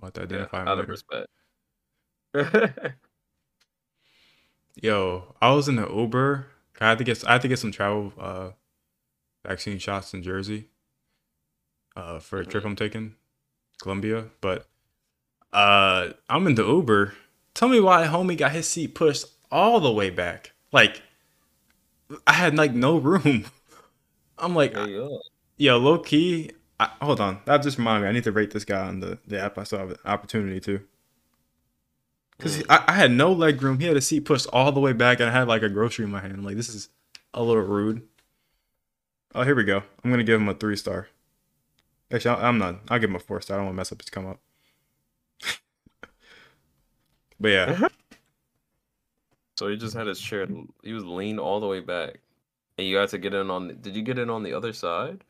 [0.00, 1.26] We'll have to Yeah, identify him out of respect.
[4.82, 6.46] Yo, I was in the Uber.
[6.80, 8.50] I had to get I had to get some travel uh
[9.46, 10.68] vaccine shots in Jersey.
[11.96, 13.16] Uh for a trip I'm taking,
[13.82, 14.26] Colombia.
[14.40, 14.66] But
[15.52, 17.14] uh I'm in the Uber.
[17.52, 20.52] Tell me why homie got his seat pushed all the way back.
[20.72, 21.02] Like
[22.26, 23.44] I had like no room.
[24.38, 24.74] I'm like,
[25.56, 26.52] yo, low key.
[26.78, 28.08] I, hold on, that just reminded me.
[28.08, 29.58] I need to rate this guy on the, the app.
[29.58, 30.80] I saw an opportunity to.
[32.38, 33.80] Cause I, I had no leg room.
[33.80, 36.06] He had a seat pushed all the way back, and I had like a grocery
[36.06, 36.32] in my hand.
[36.32, 36.88] I'm like, this is
[37.34, 38.02] a little rude.
[39.34, 39.82] Oh, here we go.
[40.02, 41.08] I'm gonna give him a three star.
[42.10, 42.80] Actually, I'm not.
[42.88, 43.56] I'll give him a four star.
[43.56, 44.40] I don't want to mess up his come up.
[47.40, 47.88] but yeah,
[49.60, 50.46] So he just had his chair.
[50.82, 52.20] He was leaned all the way back,
[52.78, 53.68] and you had to get in on.
[53.68, 55.22] The, did you get in on the other side?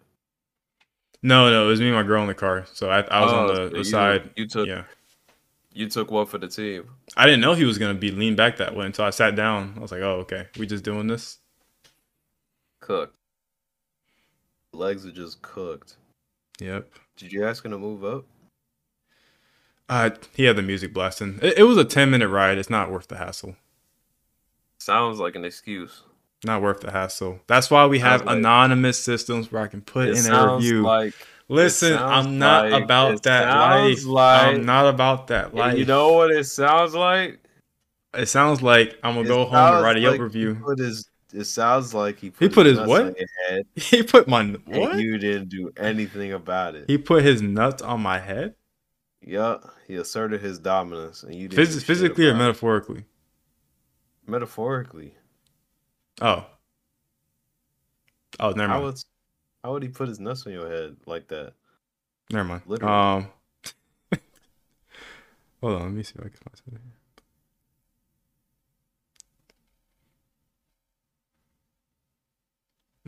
[1.20, 2.64] no, no, it was me and my girl in the car.
[2.72, 4.30] So I, I was on Oh, the, so the you- side.
[4.36, 4.68] You took.
[4.68, 4.84] Yeah,
[5.72, 6.88] You took one for the team.
[7.16, 9.74] I didn't know he was gonna be leaned back that way until I sat down.
[9.76, 11.40] I was like, oh, okay, we just doing this.
[12.80, 13.16] Cooked.
[14.72, 15.96] Legs are just cooked.
[16.60, 16.88] Yep.
[17.16, 18.26] Did you ask him to move up?
[19.88, 21.40] Uh, he had the music blasting.
[21.42, 22.58] It, it was a ten minute ride.
[22.58, 23.56] It's not worth the hassle.
[24.80, 26.02] Sounds like an excuse.
[26.44, 27.40] Not worth the hassle.
[27.46, 30.82] That's why we have like- anonymous systems where I can put in a review.
[30.82, 31.14] like
[31.48, 34.04] Listen, I'm not like- about that life.
[34.06, 35.76] like- I'm not about that life.
[35.76, 37.40] you know what it sounds like.
[38.14, 40.54] it sounds like I'm gonna It go home and write a Yelp review.
[40.64, 41.08] Put his.
[41.32, 43.02] It sounds like he put, He put his nuts what?
[43.06, 43.14] on
[43.48, 44.98] head, He put my and what?
[44.98, 46.86] you didn't do anything about it.
[46.88, 48.54] He put his nuts on my head.
[49.24, 51.66] Yup, he asserted his dominance, and you didn't.
[51.68, 53.04] Phys- physically or about it.
[54.26, 55.14] Metaphorically?
[56.20, 56.46] Oh.
[58.38, 58.84] Oh, never How mind.
[58.84, 59.04] would
[59.64, 61.54] how would he put his nuts on your head like that?
[62.30, 62.62] Never mind.
[62.66, 62.94] Literally.
[62.94, 63.28] Um.
[65.60, 65.82] hold on.
[65.82, 66.80] Let me see if I can find something.
[66.82, 66.92] here.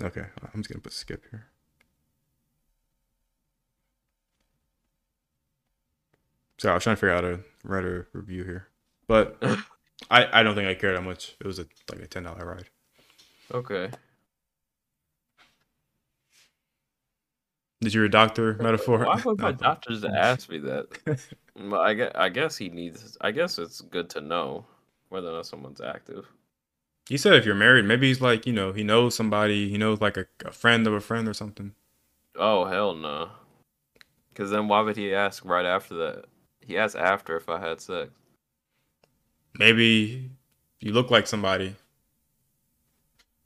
[0.04, 1.46] Okay, I'm just gonna put skip here.
[6.58, 8.68] Sorry, I was trying to figure out how to write a review here,
[9.06, 9.36] but
[10.10, 11.36] I I don't think I cared that much.
[11.40, 12.68] It was a like a ten dollar ride.
[13.52, 13.90] Okay.
[17.80, 19.04] Did you your doctor metaphor?
[19.06, 19.56] Why would my No.
[19.58, 20.86] doctors ask me that?
[21.54, 23.18] Well, I guess, I guess he needs.
[23.20, 24.64] I guess it's good to know
[25.10, 26.26] whether or not someone's active.
[27.08, 30.00] He said if you're married, maybe he's like you know he knows somebody, he knows
[30.00, 31.74] like a, a friend of a friend or something.
[32.36, 33.30] Oh hell no!
[34.30, 36.24] Because then why would he ask right after that?
[36.60, 38.10] He asked after if I had sex.
[39.58, 40.30] Maybe
[40.80, 41.76] you look like somebody.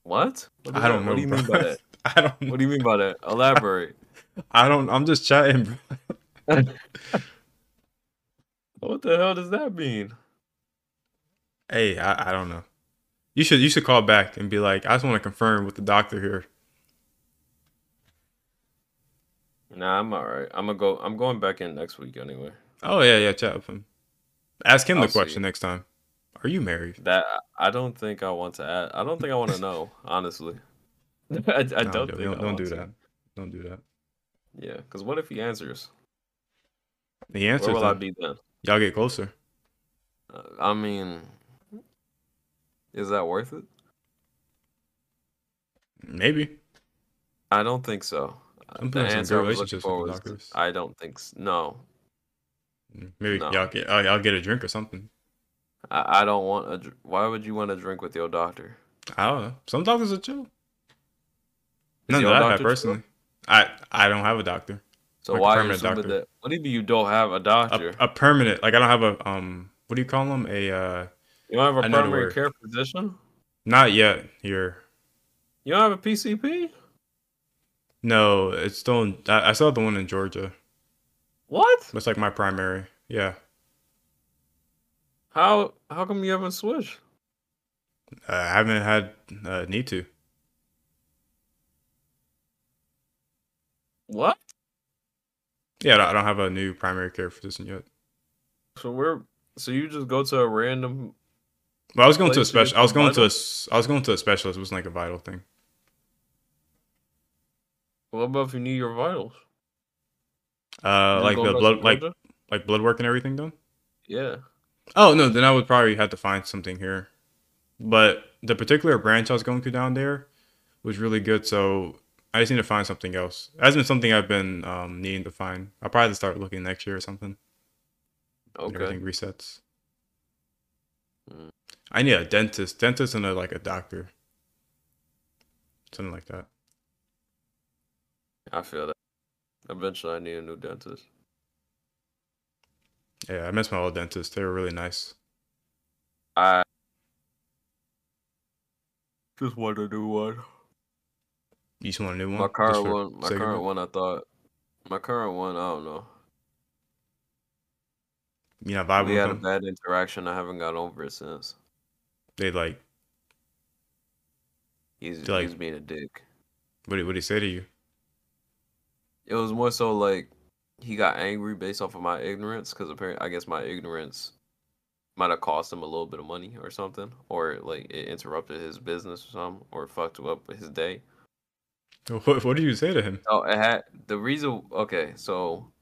[0.03, 0.49] What?
[0.62, 1.05] What, is I don't that?
[1.05, 1.11] know.
[1.11, 1.37] What do you bro.
[1.38, 1.79] mean by that?
[2.05, 2.51] I don't.
[2.51, 3.16] What do you mean by that?
[3.27, 3.97] Elaborate.
[4.51, 4.88] I don't.
[4.88, 5.77] I'm just chatting, bro.
[8.81, 10.12] what the hell does that mean?
[11.71, 12.62] Hey, I, I don't know.
[13.35, 15.75] You should you should call back and be like, I just want to confirm with
[15.75, 16.47] the doctor here.
[19.75, 20.49] Nah, I'm alright.
[20.55, 20.97] I'm gonna go.
[20.99, 22.51] I'm going back in next week anyway.
[22.83, 23.85] Oh yeah, yeah, chat with him.
[24.64, 25.19] Ask him I'll the see.
[25.19, 25.85] question next time.
[26.46, 27.00] Are you married?
[27.02, 27.24] That
[27.59, 28.92] I don't think I want to add.
[28.94, 29.90] I don't think I want to know.
[30.04, 30.56] Honestly,
[31.48, 32.74] I, I No, don't don't, think don't, I don't do to.
[32.76, 32.88] that.
[33.35, 33.80] Don't do that.
[34.56, 35.90] Yeah, because what if he answers?
[37.30, 38.37] The answer Where will I be then?
[38.62, 39.32] y'all get closer.
[40.32, 41.22] Uh, I mean,
[42.92, 43.64] is that worth it?
[46.06, 46.59] Maybe.
[47.50, 48.37] I don't think so.
[48.78, 50.50] Some The people have some answer I was looking for was.
[50.54, 51.35] I don't think so.
[51.38, 51.76] no.
[53.20, 53.50] Maybe No.
[53.52, 55.09] y'all get y'all get a drink or something.
[55.90, 56.79] I, I don't want a.
[56.79, 58.77] dr- Why would you want to drink with your doctor?
[59.16, 59.55] I don't know.
[59.66, 60.46] Some doctors are chill.
[62.09, 62.70] None your that I have doctor true?
[62.70, 63.03] personally.
[63.49, 64.83] I I don't have a doctor.
[65.22, 66.09] So Like a why are you permanent assuming doctor.
[66.20, 66.29] that?
[66.40, 67.90] What do you mean you don't have a doctor?
[68.01, 70.70] A, a permanent like I don't have a um what do you call them a
[70.70, 71.07] uh
[71.49, 72.35] you don't have I a know the primary word.
[72.35, 73.14] care physician?
[73.64, 74.79] not yet here.
[75.64, 76.70] You don't have a PCP?
[78.03, 80.53] No, it's still in, I, I still have the one in Georgia.
[81.49, 81.90] What?
[81.92, 82.87] That's like my primary.
[83.09, 83.35] Yeah,
[85.31, 86.99] How how come you haven't switched?
[88.29, 89.12] I haven't had
[89.44, 90.05] uh, need to.
[94.07, 94.38] What?
[95.83, 97.83] Yeah, I don't- have a new primary care physician yet.
[98.79, 99.22] So we're
[99.57, 101.14] so you just go to a random
[101.94, 102.77] Well, I was going to a special.
[102.77, 103.31] I was going to a.
[103.72, 104.57] I was going to a specialist.
[104.57, 105.42] It wasn't like a vital thing.
[108.11, 109.33] what about if you need your vitals?
[110.85, 112.03] Uh, like the blood, like
[112.51, 113.53] like blood work and everything done.
[114.07, 114.37] Yeah.
[114.94, 117.09] Oh no, then I would probably have to find something here.
[117.79, 120.29] But the particular branch I was going to down there
[120.83, 121.96] was really good, so
[122.33, 123.51] I just need to find something else.
[123.57, 125.70] It hasn't been something I've been um, needing to find.
[125.83, 127.37] I'll probably start looking next year or something.
[128.59, 128.75] Okay.
[128.75, 129.61] Everything resets.
[131.31, 131.51] Mm.
[131.92, 134.11] I need a dentist, dentist, and a, like a doctor,
[135.92, 136.46] something like that.
[138.53, 138.96] I feel that.
[139.68, 141.05] Eventually, I need a new dentist.
[143.29, 144.35] Yeah, I miss my old dentist.
[144.35, 145.15] They were really nice.
[146.37, 146.62] I
[149.41, 150.39] just want a new one.
[151.81, 152.39] You just want a new one?
[152.41, 154.27] My current for one, my sake current one, I thought.
[154.89, 156.07] My current one, I don't know.
[158.65, 160.27] You know, vibe We with had a bad interaction.
[160.27, 161.55] I haven't got over it since.
[162.37, 162.81] They like,
[165.01, 166.23] He's They're like- he's being a dick.
[166.87, 167.65] what did what did he say to you?
[169.27, 170.31] It was more so like
[170.79, 174.33] he got angry based off of my ignorance because apparently I guess my ignorance
[175.17, 178.61] might have cost him a little bit of money or something, or like it interrupted
[178.61, 181.03] his business or something, or fucked up his day.
[182.25, 183.21] What what did you say to him?
[183.29, 184.62] Oh, it had the reason.
[184.73, 185.73] Okay, so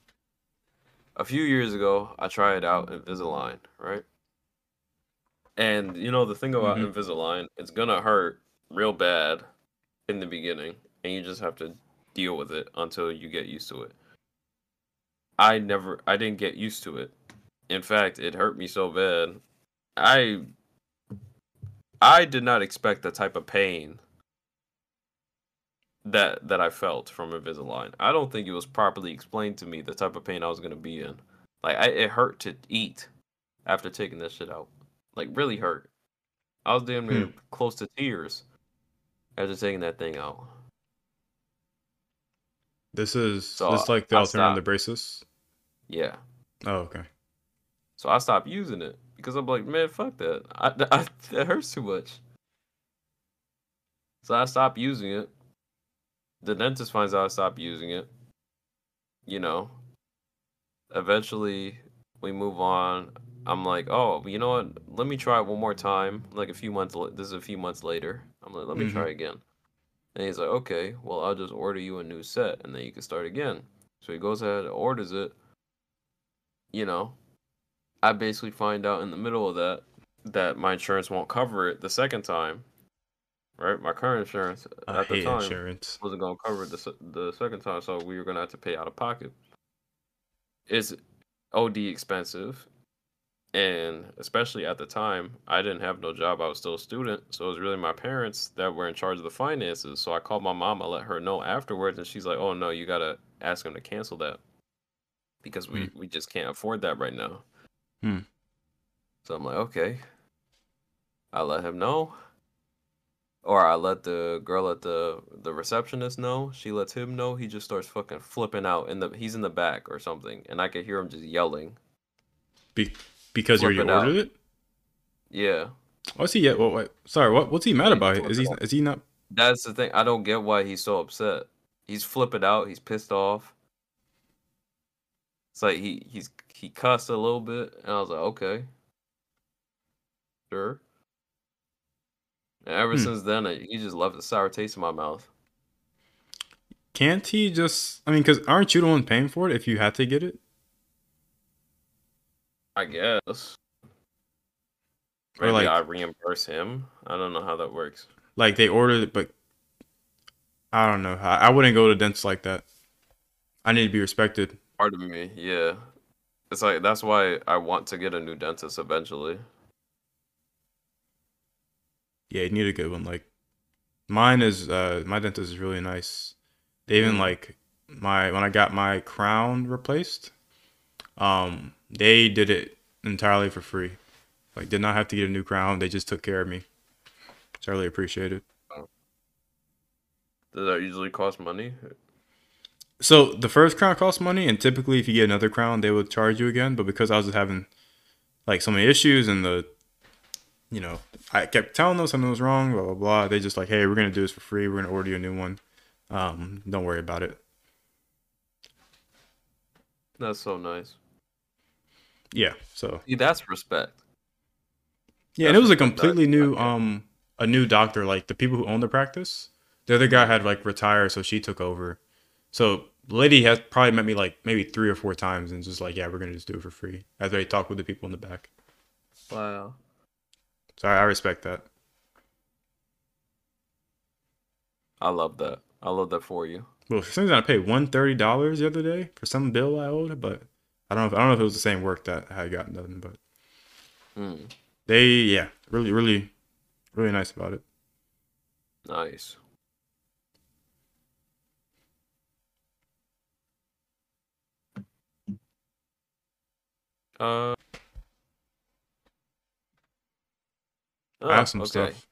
[1.16, 4.04] a few years ago, I tried out Invisalign, right?
[5.56, 6.86] And you know the thing about Mhm.
[6.92, 9.44] Invisalign, it's gonna hurt real bad
[10.08, 11.76] in the beginning, and you just have to
[12.14, 13.92] deal with it until you get used to it.
[15.38, 17.12] I never, I didn't get used to it.
[17.68, 19.36] In fact, it hurt me so bad.
[19.96, 20.42] I,
[22.00, 23.98] I did not expect the type of pain
[26.04, 27.92] that that I felt from Invisalign.
[27.98, 30.60] I don't think it was properly explained to me the type of pain I was
[30.60, 31.14] gonna be in.
[31.62, 33.08] Like I, it hurt to eat
[33.66, 34.68] after taking this shit out.
[35.16, 35.88] Like really hurt.
[36.66, 37.38] I was damn near hmm.
[37.50, 38.44] close to tears
[39.38, 40.44] after taking that thing out.
[42.94, 45.24] This is So, this is like the I alternative to braces.
[45.88, 46.16] Yeah.
[46.64, 47.02] Oh, okay.
[47.96, 50.44] So I stopped using it because I'm like, man, fuck that.
[50.54, 52.20] I, I that hurts too much.
[54.22, 55.28] So I stopped using it.
[56.42, 58.08] The dentist finds out I stopped using it.
[59.26, 59.70] You know.
[60.94, 61.78] Eventually,
[62.20, 63.10] we move on.
[63.46, 64.68] I'm like, oh, you know what?
[64.96, 66.24] Let me try it one more time.
[66.32, 66.94] Like a few months.
[67.14, 68.22] This is a few months later.
[68.44, 68.92] I'm like, let me Mhm.
[68.92, 69.40] try again.
[70.14, 72.92] And he's like, okay, well, I'll just order you a new set, and then you
[72.92, 73.62] can start again.
[74.00, 75.32] So he goes ahead and orders it.
[76.72, 77.14] You know,
[78.02, 79.82] I basically find out in the middle of that
[80.24, 82.64] that my insurance won't cover it the second time.
[83.56, 85.98] Right, my current insurance I at the time insurance.
[86.02, 88.76] wasn't gonna cover it the the second time, so we were gonna have to pay
[88.76, 89.32] out of pocket.
[90.66, 90.92] It's
[91.52, 92.66] OD expensive,
[93.54, 96.40] and especially at the time, I didn't have no job.
[96.40, 99.18] I was still a student, so it was really my parents that were in charge
[99.18, 100.00] of the finances.
[100.00, 100.82] So I called my mom.
[100.82, 103.80] I let her know afterwards, and she's like, "Oh no, you gotta ask him to
[103.80, 104.40] cancel that
[105.42, 107.42] because we we just can't afford that right now."
[108.02, 108.18] Hmm.
[109.24, 109.98] So I'm like, okay.
[111.32, 112.12] I let him know.
[113.42, 116.50] Or I let the girl at the the receptionist know.
[116.52, 117.36] She lets him know.
[117.36, 120.60] He just starts fucking flipping out in the he's in the back or something, and
[120.60, 121.76] I could hear him just yelling.
[122.74, 122.92] Be-
[123.34, 124.06] because you already it out.
[124.06, 124.36] ordered it.
[125.30, 125.68] Yeah,
[126.16, 126.58] What's he yet?
[126.58, 126.94] What, what?
[127.06, 127.50] Sorry, what?
[127.50, 128.16] What's he mad about?
[128.30, 128.46] Is he?
[128.60, 129.00] Is he not?
[129.30, 129.90] that's the thing.
[129.92, 131.44] I don't get why he's so upset.
[131.86, 132.68] He's flipping out.
[132.68, 133.54] He's pissed off.
[135.52, 138.64] It's like he he's he cussed a little bit, and I was like, okay,
[140.52, 140.80] sure.
[142.66, 142.98] And ever Hmm.
[142.98, 145.30] since then, I- he just left a sour taste in my mouth.
[146.94, 148.02] Can't he just?
[148.06, 150.22] I mean, because aren't you the one paying for it if you had to get
[150.22, 150.38] it?
[152.76, 153.54] I guess.
[155.38, 156.86] Or Maybe like- I reimburse him.
[157.06, 158.06] I don't know how that works.
[158.36, 159.30] Like they ordered it, but
[160.72, 161.14] I don't know.
[161.14, 162.64] I, I wouldn't go to dentists like that.
[163.64, 164.58] I need to be respected.
[164.78, 165.74] Part of me, yeah.
[166.50, 169.38] It's like that's why I want to get a new dentist eventually.
[172.30, 173.04] Yeah, you need a good one.
[173.04, 173.24] Like
[174.08, 176.34] Mine is uh my dentist is really nice.
[176.86, 177.20] They even Mm.
[177.20, 177.56] like
[177.88, 180.32] my when I got my crown replaced,
[181.16, 183.92] um, they did it entirely for free.
[184.56, 185.78] Like did not have to get a new crown.
[185.78, 186.62] They just took care of me.
[187.52, 188.42] Which I really appreciated.
[190.54, 191.74] Does that usually cost money?
[193.00, 196.10] So the first crown costs money, and typically if you get another crown, they would
[196.10, 196.76] charge you again.
[196.76, 197.66] But because I was having
[198.46, 199.66] like so many issues and the,
[200.70, 201.00] you know,
[201.32, 203.28] I kept telling them something was wrong, blah blah blah.
[203.28, 204.68] They just like, hey, we're gonna do this for free.
[204.68, 205.58] We're gonna order you a new one.
[206.10, 207.36] Um, don't worry about it.
[210.18, 210.94] That's so nice.
[212.34, 212.54] Yeah.
[212.74, 213.92] So See, that's respect.
[215.36, 217.04] yeah, and it was a That's- that's- completely new um
[217.38, 218.04] a new doctor.
[218.04, 219.50] Like the people who own the practice,
[219.86, 222.00] the other guy had like retired, so she took over.
[222.50, 225.96] So lady has probably met me like maybe three or four times, and just like,
[225.96, 227.04] yeah, we're gonna just do it for free.
[227.20, 228.50] As they talk with the people in the back.
[229.30, 229.74] Wow.
[230.76, 231.64] So I I respect that.
[235.00, 235.60] I love that.
[235.82, 236.66] I love that for you.
[236.88, 239.78] Well, for some reason I paid one thirty dollars the other day for some bill
[239.78, 240.42] I owed, but
[240.90, 241.06] I don't know.
[241.08, 242.98] If, I don't know if it was the same work that I had gotten done,
[243.00, 243.16] but
[244.16, 244.48] Mm,
[244.86, 246.30] they, yeah, really, really,
[246.94, 247.62] really nice about it.
[248.88, 249.36] nice.
[257.18, 257.54] Uh.
[261.26, 261.66] I oh, have some okay.
[261.66, 262.06] stuff.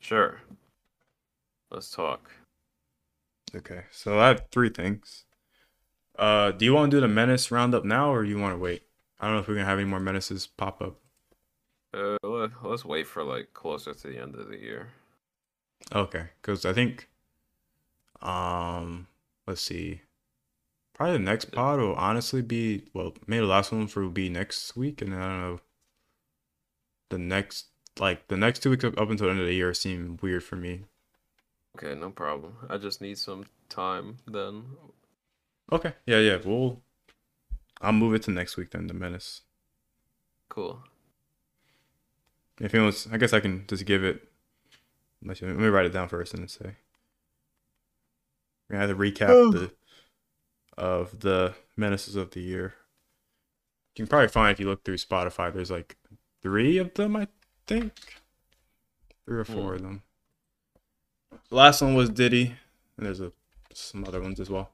[0.00, 0.42] Sure.
[1.70, 2.30] Let's talk.
[3.54, 5.24] Okay, so I have three things.
[6.22, 8.58] Uh, do you want to do the menace roundup now, or do you want to
[8.58, 8.84] wait?
[9.18, 11.00] I don't know if we're gonna have any more menaces pop up.
[11.92, 14.90] Uh, let, let's wait for like closer to the end of the year.
[15.92, 17.08] Okay, because I think,
[18.20, 19.08] um,
[19.48, 20.02] let's see,
[20.94, 24.28] probably the next pod will honestly be well, maybe the last one for will be
[24.28, 25.60] next week, and I don't know.
[27.10, 27.66] The next,
[27.98, 30.44] like the next two weeks up, up until the end of the year seem weird
[30.44, 30.82] for me.
[31.76, 32.58] Okay, no problem.
[32.70, 34.62] I just need some time then.
[35.72, 36.80] Okay, yeah, yeah, we'll.
[37.80, 38.86] I'll move it to next week then.
[38.86, 39.40] The menace.
[40.48, 40.82] Cool.
[42.60, 44.22] If it was, I guess I can just give it.
[45.24, 46.76] Let me write it down first and then say.
[48.68, 49.50] We're gonna have to recap Oh.
[49.50, 49.72] the
[50.76, 52.74] of the menaces of the year.
[53.94, 55.52] You can probably find if you look through Spotify.
[55.52, 55.96] There's like
[56.42, 57.28] three of them, I
[57.66, 58.20] think,
[59.26, 59.74] three or four Hmm.
[59.76, 60.02] of them.
[61.48, 62.56] The last one was Diddy,
[62.96, 63.32] and there's a
[63.74, 64.70] some other ones as well.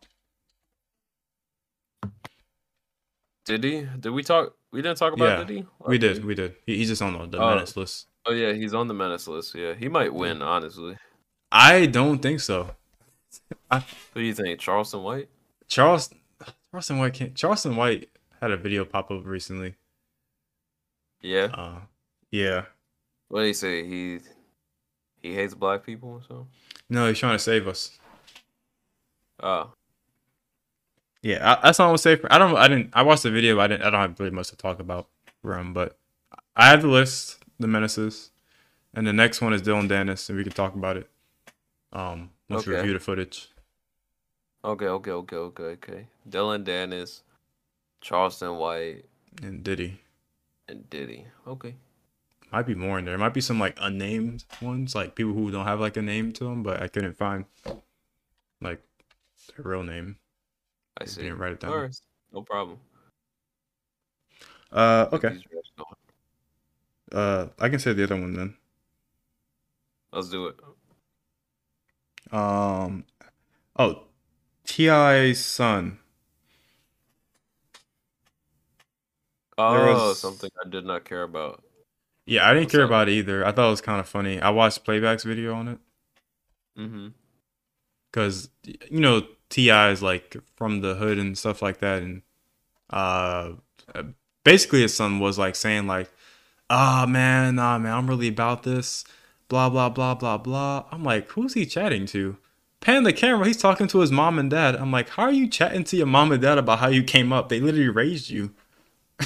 [3.49, 3.87] Did he?
[3.99, 4.55] Did we talk?
[4.73, 5.67] We didn't talk about Yeah, Diddy?
[5.87, 6.55] We Or did, we did.
[6.67, 7.55] He, he's just on the, the Oh.
[7.55, 8.07] menace list.
[8.27, 9.55] Oh yeah, he's on the menace list.
[9.55, 10.43] Yeah, he might win.
[10.43, 10.97] Honestly,
[11.51, 12.75] I don't think so.
[13.73, 13.81] who
[14.15, 14.61] do you think?
[14.61, 15.29] Charleston White?
[15.67, 16.11] Charles
[16.71, 17.35] Charleston White can't.
[17.35, 19.77] Charleston White had a video pop up recently.
[21.23, 21.49] Yeah.
[21.55, 21.81] Uh,
[22.31, 22.65] yeah.
[23.29, 23.87] What did he say?
[23.87, 24.21] He
[25.23, 26.49] he hates black people or something?
[26.91, 27.99] No, he's trying to save us.
[29.43, 29.73] Oh,
[31.23, 32.17] Yeah, I, that's all I'm say.
[32.17, 32.57] For, I don't.
[32.57, 32.91] I didn't.
[32.93, 33.57] I watched the video.
[33.57, 33.83] But I didn't.
[33.87, 35.09] I don't have really much to talk about
[35.43, 35.73] for him.
[35.73, 35.99] But
[36.57, 38.31] I have the list, the menaces,
[38.95, 41.11] and the next one is Dylan Dennis, and we can talk about it.
[41.93, 42.81] Um, once we Okay.
[42.83, 43.49] review the footage.
[44.65, 46.07] okay, okay, okay, okay, okay.
[46.29, 47.23] Dylan Dennis,
[48.01, 49.05] Charleston White,
[49.43, 50.01] And Diddy
[50.69, 51.27] and Diddy.
[51.47, 51.75] Okay.
[52.53, 53.17] might be more in there.
[53.19, 56.45] Might be some like unnamed ones, like people who don't have like a name to
[56.45, 57.47] them, but I couldn't find
[58.61, 58.83] like
[59.57, 60.17] their real name.
[61.01, 61.23] I see.
[61.23, 61.73] didn't write it down.
[61.73, 61.97] Alright,
[62.33, 62.79] no problem.
[64.73, 65.29] Uh, okay.
[65.31, 65.95] these reps going.
[67.13, 68.55] Uh, I can say the other one then.
[70.13, 70.57] Let's do it.
[72.33, 73.05] Um,
[73.79, 74.03] oh,
[74.67, 75.99] T.I.'s son.
[79.57, 81.63] Oh, was- something I did not care about.
[82.27, 82.91] Yeah, I didn't What's care up?
[82.91, 83.45] about it either.
[83.45, 84.39] I thought it was kind of funny.
[84.39, 85.79] I watched Playback's video on it
[86.79, 87.09] Mm-hmm.
[88.13, 92.23] because you know Ti is like from the hood and stuff like that, and
[92.91, 93.53] uh,
[94.45, 96.11] basically his son was like saying like,
[96.71, 99.05] "Ah man, nah man, I'm really about this."
[99.49, 100.85] Blah blah blah blah blah.
[100.93, 102.37] I'm like, who's he chatting to?
[102.81, 103.47] Pan the camera.
[103.47, 104.77] He's talking to his mom and dad.
[104.77, 107.33] I'm like, how are you chatting to your mom and dad about how you came
[107.33, 107.49] up?
[107.49, 108.55] They literally raised you.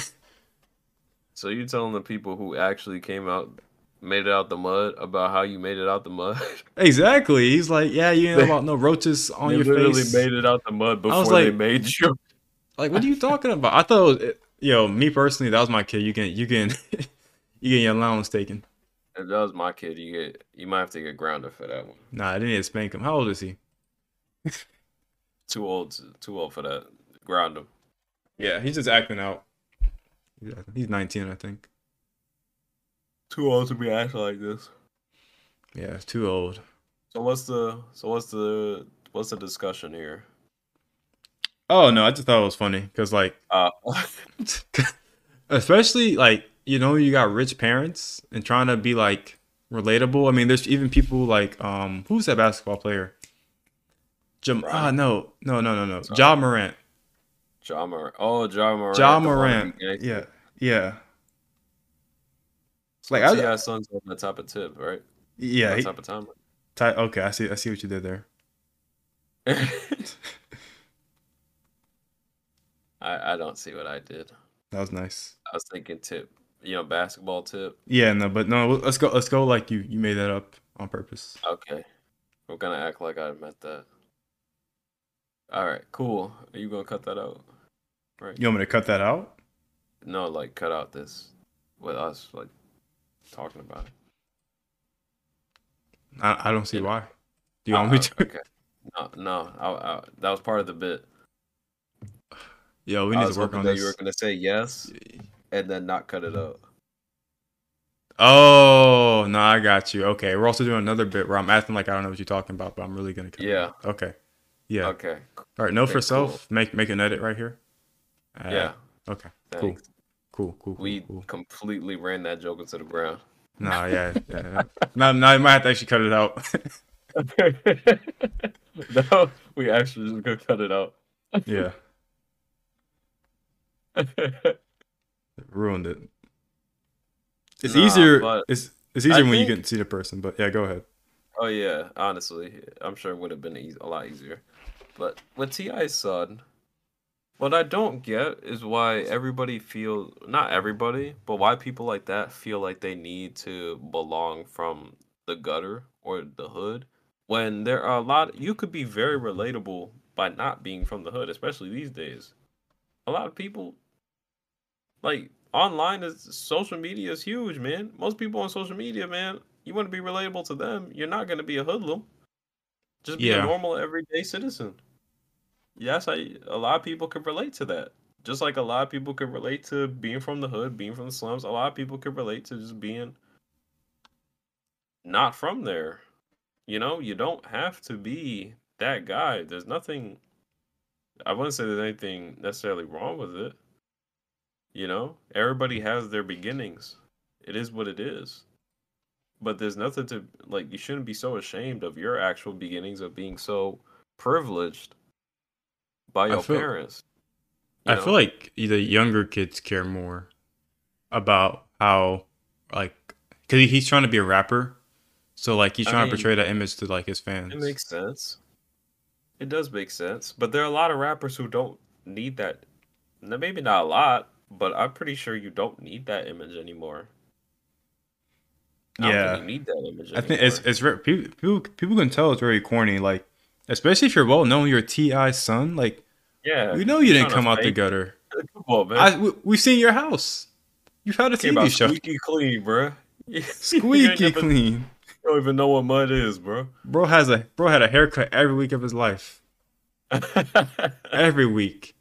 [1.35, 3.59] So you telling the people who actually came out,
[4.03, 6.39] made it out the mud about how you made it out the mud?
[6.77, 7.49] Exactly.
[7.51, 10.13] He's like, yeah, you ain't They- about no roaches on they your literally face.
[10.13, 12.15] made it out the mud before was they like- made you.
[12.75, 13.73] Like, what are you talking about?
[13.75, 16.01] I thought, it was, yo, me personally, that was my kid.
[16.01, 16.71] You can, you can,
[17.59, 18.65] you get your allowance taken.
[19.15, 21.85] If that was my kid, you get you might have to get grounded for that
[21.85, 21.97] one.
[22.11, 23.01] Nah, I didn't spank him.
[23.01, 23.57] How old is he?
[25.47, 26.85] Too old, too old for that.
[27.25, 27.67] Ground him.
[28.39, 29.43] Yeah, he's just acting out.
[30.73, 31.69] He's 19, I think.
[33.33, 34.69] Too old to be acting like this.
[35.73, 36.59] Yeah, it's too old.
[37.13, 40.23] So what's the so what's the what's the discussion here?
[41.67, 43.71] Oh no, I just thought it was funny because like, Uh,
[45.49, 49.39] especially like you know you got rich parents and trying to be like
[49.71, 50.29] relatable.
[50.29, 53.15] I mean, there's even people like um who's that basketball player?
[54.41, 56.19] Jam- ah no no no no no Sorry.
[56.19, 56.75] Ja Morant.
[57.61, 58.13] John Morant.
[58.19, 58.99] Oh, John Morant.
[58.99, 59.75] Ja the wannabe Morant.
[60.03, 60.25] Yeah
[60.59, 60.93] yeah
[63.09, 63.55] Like, I- T.I.
[63.57, 65.01] Son's on the top of tip, right?
[65.37, 65.75] yeah.
[65.75, 66.27] He, type of time.
[66.75, 68.25] ty- okay, I see I see what you did there.
[73.01, 74.31] I I don't see what I did.
[74.71, 75.35] That was nice.
[75.51, 76.31] I was thinking tip,
[76.61, 77.77] you know, basketball tip.
[77.85, 80.87] Yeah no, but no, let's go let's go like you you made that up on
[80.87, 81.37] purpose.
[81.45, 81.83] Okay,
[82.47, 83.85] we're gonna act like I meant that.
[85.51, 86.33] All right, cool.
[86.53, 87.41] Are you gonna cut that out?
[88.21, 88.39] Right.
[88.39, 89.39] You want me to cut that out?
[90.05, 91.29] No, like cut out this
[91.79, 92.47] with us like
[93.31, 93.91] talking about it.
[96.21, 97.03] I, I don't see why.
[97.65, 98.21] Do you want me Uh, to?
[98.23, 98.39] Okay.
[98.97, 99.51] No, no.
[99.59, 101.05] I, I, that was part of the bit.
[102.85, 103.79] Yo, we need to work on that this.
[103.79, 104.91] you were gonna say yes
[105.53, 106.59] and then not cut it out.
[108.19, 110.03] Oh no, I got you.
[110.05, 112.25] Okay, we're also doing another bit where I'm acting like I don't know what you're
[112.25, 113.31] talking about, but I'm really gonna.
[113.31, 113.65] cut it Yeah.
[113.67, 113.85] out.
[113.85, 114.13] Okay.
[114.67, 114.87] Yeah.
[114.89, 115.17] Okay.
[115.37, 115.73] All right.
[115.73, 116.01] No Okay, for cool.
[116.01, 116.51] self.
[116.51, 117.57] Make make an edit right here.
[118.37, 118.71] Uh, Yeah.
[119.07, 119.29] Okay.
[119.51, 119.61] Thanks.
[119.61, 119.92] Cool.
[120.33, 120.57] Cool.
[120.59, 120.75] Cool.
[120.79, 121.23] We cool.
[121.27, 123.19] completely ran that joke into the ground.
[123.59, 123.85] Nah.
[123.85, 124.13] Yeah.
[124.27, 124.63] yeah.
[124.95, 126.43] now, now you might have to actually cut it out.
[129.11, 130.95] no, we actually just gonna cut it out.
[131.45, 131.71] yeah.
[135.51, 135.97] Ruined it.
[137.63, 138.41] It's Nah, easier.
[138.47, 140.19] It's it's easier I when you can see the person.
[140.19, 140.83] But yeah, go ahead.
[141.39, 144.41] oh yeah, honestly, I'm sure it would have been a lot easier.
[144.97, 146.41] But with Ti's son,
[147.43, 152.31] what I don't get is why everybody feels not everybody, but why people like that
[152.31, 154.95] feel like they need to belong from
[155.27, 156.85] the gutter or the hood
[157.27, 161.11] when there are a lot you could be very relatable by not being from the
[161.11, 162.33] hood, especially these days.
[163.07, 163.75] A lot of people
[165.01, 167.91] like online is social media is huge, man.
[167.97, 171.27] Most people on social media, man, you want to be relatable to them, you're not
[171.27, 172.05] going to be a hoodlum.
[173.03, 173.39] Just be Yeah.
[173.39, 174.75] a normal everyday citizen.
[175.77, 177.91] Yes, I a lot of people could relate to that.
[178.23, 181.05] Just like a lot of people could relate to being from the hood, being from
[181.07, 181.43] the slums.
[181.43, 183.15] A lot of people could relate to just being
[185.03, 186.01] not from there.
[186.67, 189.43] You know, you don't have to be that guy.
[189.43, 190.17] There's nothing
[191.25, 193.53] I wouldn't say there's anything necessarily wrong with it.
[194.73, 196.97] You know, everybody has their beginnings.
[197.41, 198.43] It is what it is.
[199.41, 203.15] But there's nothing to like you shouldn't be so ashamed of your actual beginnings of
[203.15, 203.79] being so
[204.17, 204.95] privileged
[206.13, 207.03] by I your feel- parents.
[207.85, 208.01] you I know?
[208.03, 210.29] feel like the younger kids care more
[211.11, 212.25] about how,
[212.73, 212.95] like,
[213.41, 214.77] because he's trying to be a rapper,
[215.35, 217.53] so like he's I trying mean, to portray that image to like his fans.
[217.53, 218.37] It makes sense.
[219.39, 222.59] It does make sense, but there are a lot of rappers who don't need that.
[223.21, 227.07] Now, Maybe not a lot, but I'm pretty sure you don't need that image anymore.
[228.99, 229.45] I don't Yeah.
[229.45, 230.13] need that image.
[230.13, 232.99] I think it's it's people people can tell it's very corny.
[232.99, 233.25] Like,
[233.69, 235.75] especially if you're well known, you're Ti son.
[235.75, 236.03] Like,
[236.43, 236.73] yeah.
[236.75, 238.15] we know you didn't come out the gutter.
[238.31, 238.97] Come on, man.
[238.97, 240.47] I we, we've seen your house.
[241.03, 241.87] You've had a TV out show.
[241.87, 242.93] squeaky clean, bro.
[243.43, 244.85] Squeaky clean.
[245.23, 246.67] You don't even know what mud is, bro.
[246.83, 249.41] Bro has a bro had a haircut every week of his life.
[251.11, 251.95] Every week.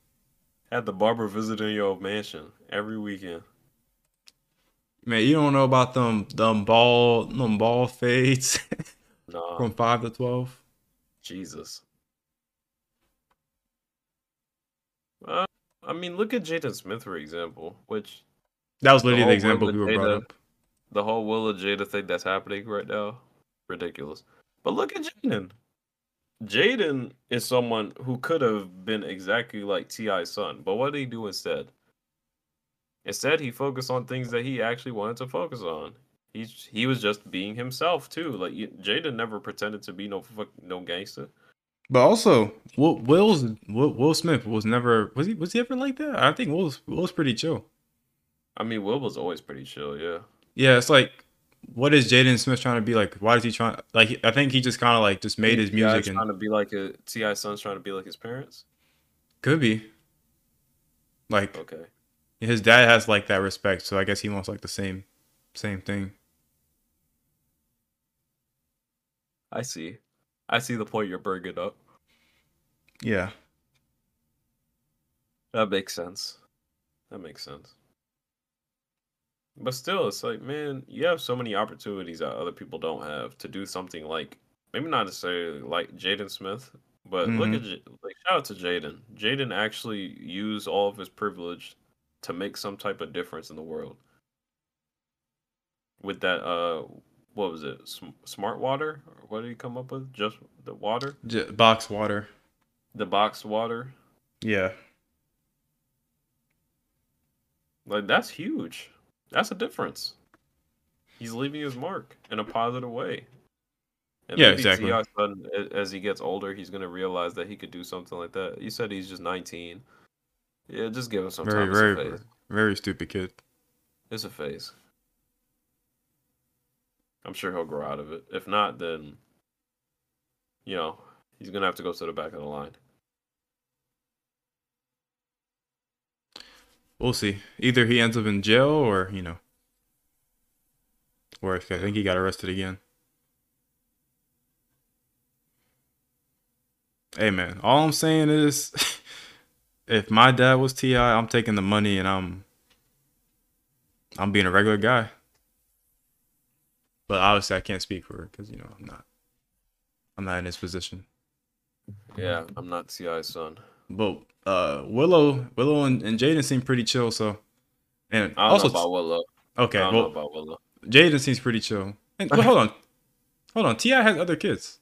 [0.70, 3.42] Had the barber visiting your mansion every weekend.
[5.04, 8.58] Man, you don't know about them them ball them ball fades
[9.28, 10.61] Nah, from five to twelve.
[11.22, 11.82] Jesus.
[15.26, 15.44] Uh,
[15.84, 18.24] I mean, look at Jaden Smith, for example, which
[18.80, 20.32] That was literally the whole example we were of brought up.
[20.92, 23.18] the whole Will of Jada thing that's happening right now,
[23.68, 24.24] ridiculous.
[24.64, 25.50] But look at Jaden.
[26.44, 31.06] Jaden is someone who could have been exactly like Ti's son, but what did he
[31.06, 31.68] do instead?
[33.04, 35.92] Instead, he focused on things that he actually wanted to focus on.
[36.34, 38.30] He's he was just being himself too.
[38.32, 41.28] Like you- Jaden never pretended to be no fuck, no gangster.
[41.90, 45.96] But also, Will, Will's Will, Will Smith was never was he was he ever like
[45.98, 46.18] that?
[46.22, 47.66] I think Will's Will's pretty chill.
[48.56, 49.98] I mean, Will was always pretty chill.
[49.98, 50.18] Yeah.
[50.54, 51.10] Yeah, it's like,
[51.74, 53.14] what is Jaden Smith trying to be like?
[53.16, 53.76] Why is he trying?
[53.94, 55.76] Like, I think he just kind of like just made his T.I.
[55.76, 58.64] music and trying to be like a Ti son's trying to be like his parents.
[59.42, 59.84] could be.
[61.28, 61.84] Like Okay.
[62.40, 65.04] his dad has like that respect, so I guess he wants like the same,
[65.54, 66.12] same thing.
[69.52, 69.98] I see.
[70.48, 71.76] I see the point you're bringing up.
[73.02, 73.30] Yeah,
[75.52, 76.38] That makes sense.
[77.10, 77.74] That makes sense.
[79.56, 83.36] But still, it's like, man, you have so many opportunities that other people don't have
[83.38, 84.38] to do something like
[84.72, 86.70] maybe not necessarily like Jaden Smith,
[87.04, 87.56] but look Mhm.
[87.56, 89.02] at J- like shout out to Jaden.
[89.14, 91.76] Jaden actually used all of his privilege
[92.22, 93.98] to make some type of difference in the world.
[96.02, 96.86] With that, uh,
[97.34, 97.80] what was it?
[98.24, 99.00] Smart water?
[99.06, 100.12] Or what did he come up with?
[100.12, 102.28] Just the water, J- box water.
[102.94, 103.92] the boxed water.
[104.42, 104.72] Yeah.
[107.86, 108.90] Like that's huge.
[109.30, 110.14] That's a difference.
[111.18, 113.26] He's leaving his mark in a positive way.
[114.28, 114.92] And Yeah, exactly.
[115.72, 118.60] As he gets older, he's gonna realize that he could do something like that.
[118.60, 119.82] You said he's just 19.
[120.68, 121.68] Yeah, just give him some Very, time.
[121.70, 122.20] It's very, a very, phase.
[122.50, 123.32] very stupid kid.
[124.10, 124.72] It's a phase.
[127.24, 128.24] I'm sure he'll grow out of it.
[128.32, 129.16] If not, then
[130.64, 130.98] you know
[131.38, 132.72] he's gonna have to go to the back of the line.
[137.02, 137.38] We'll see.
[137.58, 139.38] Either he ends up in jail or, you know,
[141.40, 142.78] or I think he got arrested again.
[147.16, 148.72] Hey man, all I'm saying is
[149.88, 152.44] if my dad was TI, I'm taking the money and I'm
[154.16, 155.10] I'm being a regular guy.
[157.12, 159.04] But obviously I can't speak for her cuz you know, I'm not
[160.16, 161.04] I'm not in his position.
[162.16, 163.58] Yeah, I'm not T.I.'s son.
[163.90, 167.40] But uh Willow Willow and, and Jaden seem pretty chill so
[168.10, 169.24] and I also about Willow.
[169.58, 170.58] okay, I don't well know about Willow.
[170.86, 171.92] Jaden seems pretty chill.
[172.18, 172.72] And but hold on,
[173.52, 173.76] hold on.
[173.76, 174.78] Ti has other kids.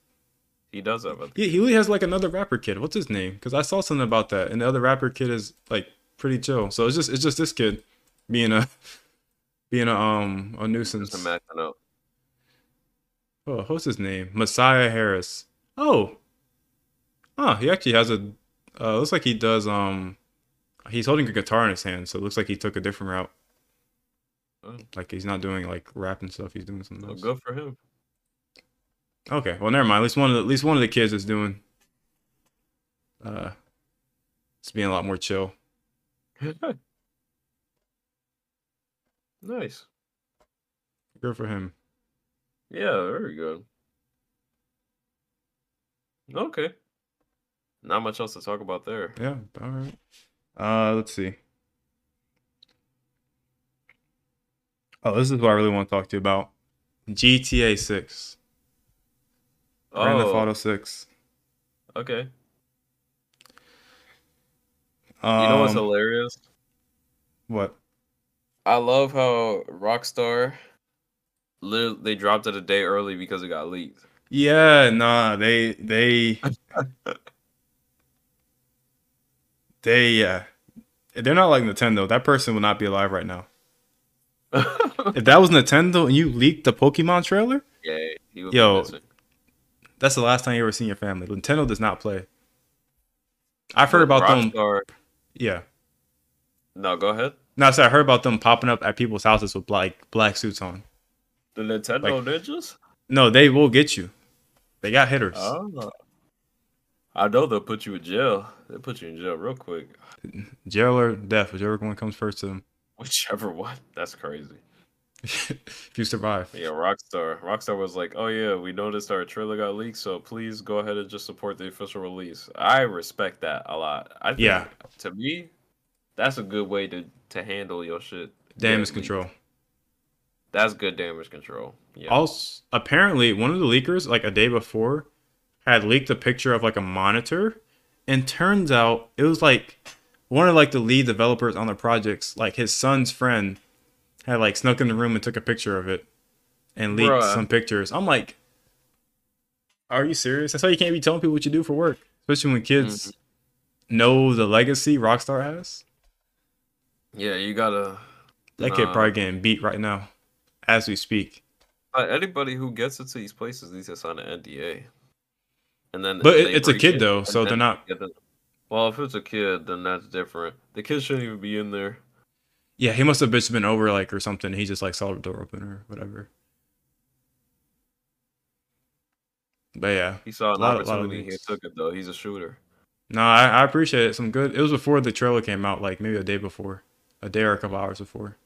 [0.70, 2.78] He does have a He he has like another rapper kid.
[2.78, 3.32] What's his name?
[3.32, 6.70] Because I saw something about that, and the other rapper kid is like pretty chill.
[6.70, 7.82] So it's just it's just this kid
[8.30, 8.68] being a
[9.72, 11.10] being a um a nuisance.
[11.10, 11.24] just.
[13.50, 14.30] Oh, what's his name?
[14.32, 15.46] Messiah Harris.
[15.76, 16.18] Oh,
[17.36, 18.30] oh, he actually has a.
[18.80, 19.66] Uh, looks like he does.
[19.66, 20.16] Um,
[20.88, 23.10] he's holding a guitar in his hand, so it looks like he took a different
[23.10, 23.30] route.
[24.62, 24.76] Oh.
[24.94, 26.52] Like he's not doing like rap and stuff.
[26.52, 27.22] He's doing something Well, else.
[27.22, 27.76] good for him.
[29.32, 29.98] Okay, well, never mind.
[29.98, 31.60] At least one of the, at least one of the kids is doing.
[33.24, 33.50] Uh,
[34.60, 35.52] it's being a lot more chill.
[39.42, 39.86] nice.
[41.20, 41.74] Good for him.
[42.70, 43.64] Yeah, very good.
[46.34, 46.74] Okay.
[47.82, 49.18] Not much else to talk about there.
[49.20, 49.36] Yeah.
[49.60, 49.98] All right.
[50.58, 51.36] Uh, let's see.
[55.02, 56.50] Oh, this is what I really want to talk to you about.
[57.12, 58.38] GTA Six.
[59.94, 61.06] Grand Theft Auto Oh, Six.
[61.96, 62.30] okay.
[65.22, 66.38] Um, You know what's hilarious?
[67.48, 67.76] what?
[68.64, 70.54] I love how Rockstar
[71.60, 74.04] lit- they dropped it a day early because it got leaked.
[74.28, 76.40] Yeah, nah, they they
[79.82, 80.44] they yeah.
[81.14, 82.08] They're not like Nintendo.
[82.08, 83.46] That person would not be alive right now.
[85.14, 88.84] If that was Nintendo and you leaked the Pokemon trailer, yeah, Yo,
[89.98, 91.26] that's the last time you ever seen your family.
[91.26, 92.26] Nintendo does not play.
[93.74, 94.52] I've heard about them.
[95.34, 95.62] Yeah.
[96.76, 97.32] No, go ahead.
[97.56, 100.36] No, I said I heard about them popping up at people's houses with black black
[100.36, 100.82] suits on.
[101.54, 102.76] The Nintendo Like- Ninjas.
[103.08, 104.10] No, they will get you.
[104.82, 105.34] They got hitters.
[105.36, 105.90] Oh.
[107.14, 108.46] I know they'll put you in jail.
[108.68, 109.88] They'll put you in jail real quick.
[110.68, 112.62] Jail or death, whichever one comes first to them.
[112.98, 113.76] Whichever one.
[113.96, 114.56] That's crazy.
[115.22, 116.50] if you survive.
[116.54, 117.40] Yeah, Rockstar.
[117.40, 120.96] Rockstar was like, "Oh yeah, we noticed our trailer got leaked, so please go ahead
[120.98, 124.12] and just support the official release." I respect that a lot.
[124.22, 124.66] I think, Yeah.
[124.98, 125.48] To me,
[126.16, 128.32] that's a good way to to handle your shit.
[128.58, 129.26] Damage control.
[130.52, 131.74] That's good damage control.
[131.94, 132.08] Yeah.
[132.10, 135.06] Also, apparently, one of the leakers, like a day before,
[135.66, 137.60] had leaked a picture of like a monitor,
[138.06, 139.78] and turns out it was like
[140.28, 143.58] one of like the lead developers on the projects, like his son's friend,
[144.26, 146.04] had like snuck in the room and took a picture of it,
[146.74, 147.34] and leaked Bruh.
[147.34, 147.92] some pictures.
[147.92, 148.36] I'm like,
[149.88, 150.52] are you serious?
[150.52, 153.12] That's why you can't be telling people what you do for work, especially when kids
[153.88, 153.96] Mm-hmm.
[153.96, 155.84] know the legacy Rockstar has.
[157.16, 157.98] yeah, you gotta.
[158.58, 160.08] That kid probably getting beat right now,
[160.70, 161.42] as we speak.
[161.92, 164.84] Uh, anybody who gets into these places needs to sign an NDA.
[165.92, 167.88] And then, But it- it's a kid, it, though, so they're not-
[168.68, 170.54] well, if it's a kid, then that's different.
[170.74, 171.98] The kid shouldn't even be in there.
[172.78, 174.52] Yeah, he must have just been over like or something.
[174.52, 176.28] He just like saw the door open or whatever.
[179.74, 181.30] But yeah, He saw an Lot of- lot of opportunity.
[181.32, 181.90] He took it though.
[181.92, 182.58] He's a shooter.
[183.10, 184.14] no, I, I appreciate it.
[184.14, 184.54] Some good.
[184.54, 186.82] It was before the trailer came out, like maybe a day before,
[187.20, 188.36] a day or a couple hours before.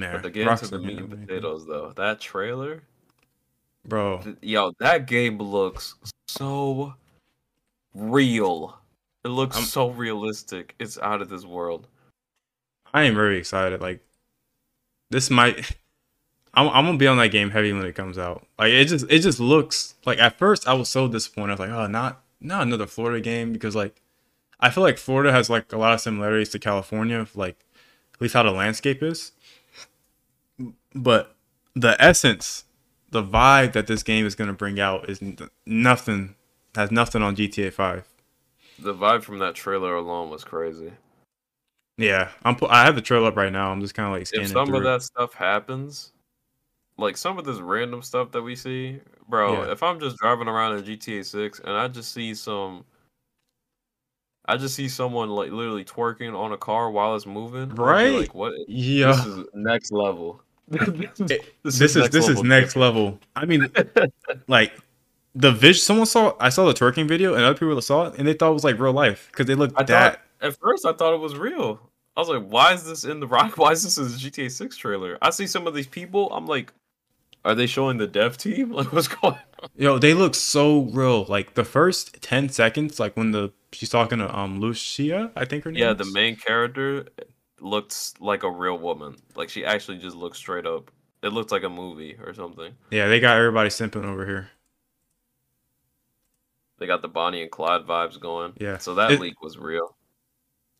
[0.00, 2.82] Yeah, But to get into the meat and potatoes, though, that trailer,
[3.86, 4.20] bro.
[4.22, 5.94] th- yo, that game looks
[6.28, 6.94] so
[7.94, 8.78] real.
[9.24, 10.74] It looks I'm- so realistic.
[10.78, 11.86] It's out of this world.
[12.92, 13.80] I am very excited.
[13.80, 14.00] Like
[15.10, 15.76] this might.
[16.56, 18.46] I'm, I'm gonna be on that game heavy when it comes out.
[18.58, 21.50] Like it just it just looks like at first I was so disappointed.
[21.50, 24.00] I was like, oh, not not another Florida game because like
[24.60, 27.64] I feel like Florida has like a lot of similarities to California, like
[28.14, 29.32] at least how the landscape is.
[30.94, 31.34] But
[31.74, 32.64] the essence,
[33.10, 35.20] the vibe that this game is gonna bring out is
[35.66, 36.34] nothing
[36.74, 38.06] has nothing on GTA Five.
[38.78, 40.92] The vibe from that trailer alone was crazy.
[41.96, 42.56] Yeah, I'm.
[42.56, 43.70] pu- I have the trailer up right now.
[43.70, 44.78] I'm just kind of like scanning If some through.
[44.78, 46.12] of that stuff happens,
[46.98, 48.98] like some of this random stuff that we see,
[49.28, 49.64] bro.
[49.64, 49.72] Yeah.
[49.72, 52.84] If I'm just driving around in GTA Six and I just see some,
[54.46, 57.70] I just see someone like literally twerking on a car while it's moving.
[57.74, 58.14] Right?
[58.14, 58.52] Like what?
[58.68, 60.42] Yeah, This is next level.
[60.68, 63.18] this is, this is this is next level.
[63.36, 63.70] I mean,
[64.48, 64.72] like
[65.34, 65.82] the vis.
[65.82, 66.34] Someone saw.
[66.40, 68.64] I saw the twerking video, and other people saw it, and they thought it was
[68.64, 70.12] like real life because they looked I that.
[70.14, 71.80] thought at first I thought it was real.
[72.16, 73.58] I was like, why is this in the rock?
[73.58, 75.18] Why is this in the GTA 6 trailer?
[75.20, 76.32] I see some of these people.
[76.32, 76.72] I'm like,
[77.44, 78.70] are they showing the dev team?
[78.70, 79.40] Like, what's going on?
[79.76, 81.24] Yo, they look so real.
[81.24, 85.64] Like the first ten seconds, like when the she's talking to um Lucia, I think
[85.64, 85.82] her name.
[85.82, 87.06] Yeah, the main character
[87.60, 89.16] looked like a real woman.
[89.36, 90.90] Like, she actually just looks straight up.
[91.22, 92.74] It looks like a movie or something.
[92.90, 94.50] Yeah, they got everybody simping over here.
[96.78, 98.52] They got the Bonnie and Clyde vibes going.
[98.60, 98.78] Yeah.
[98.78, 99.96] So that It- leak was real.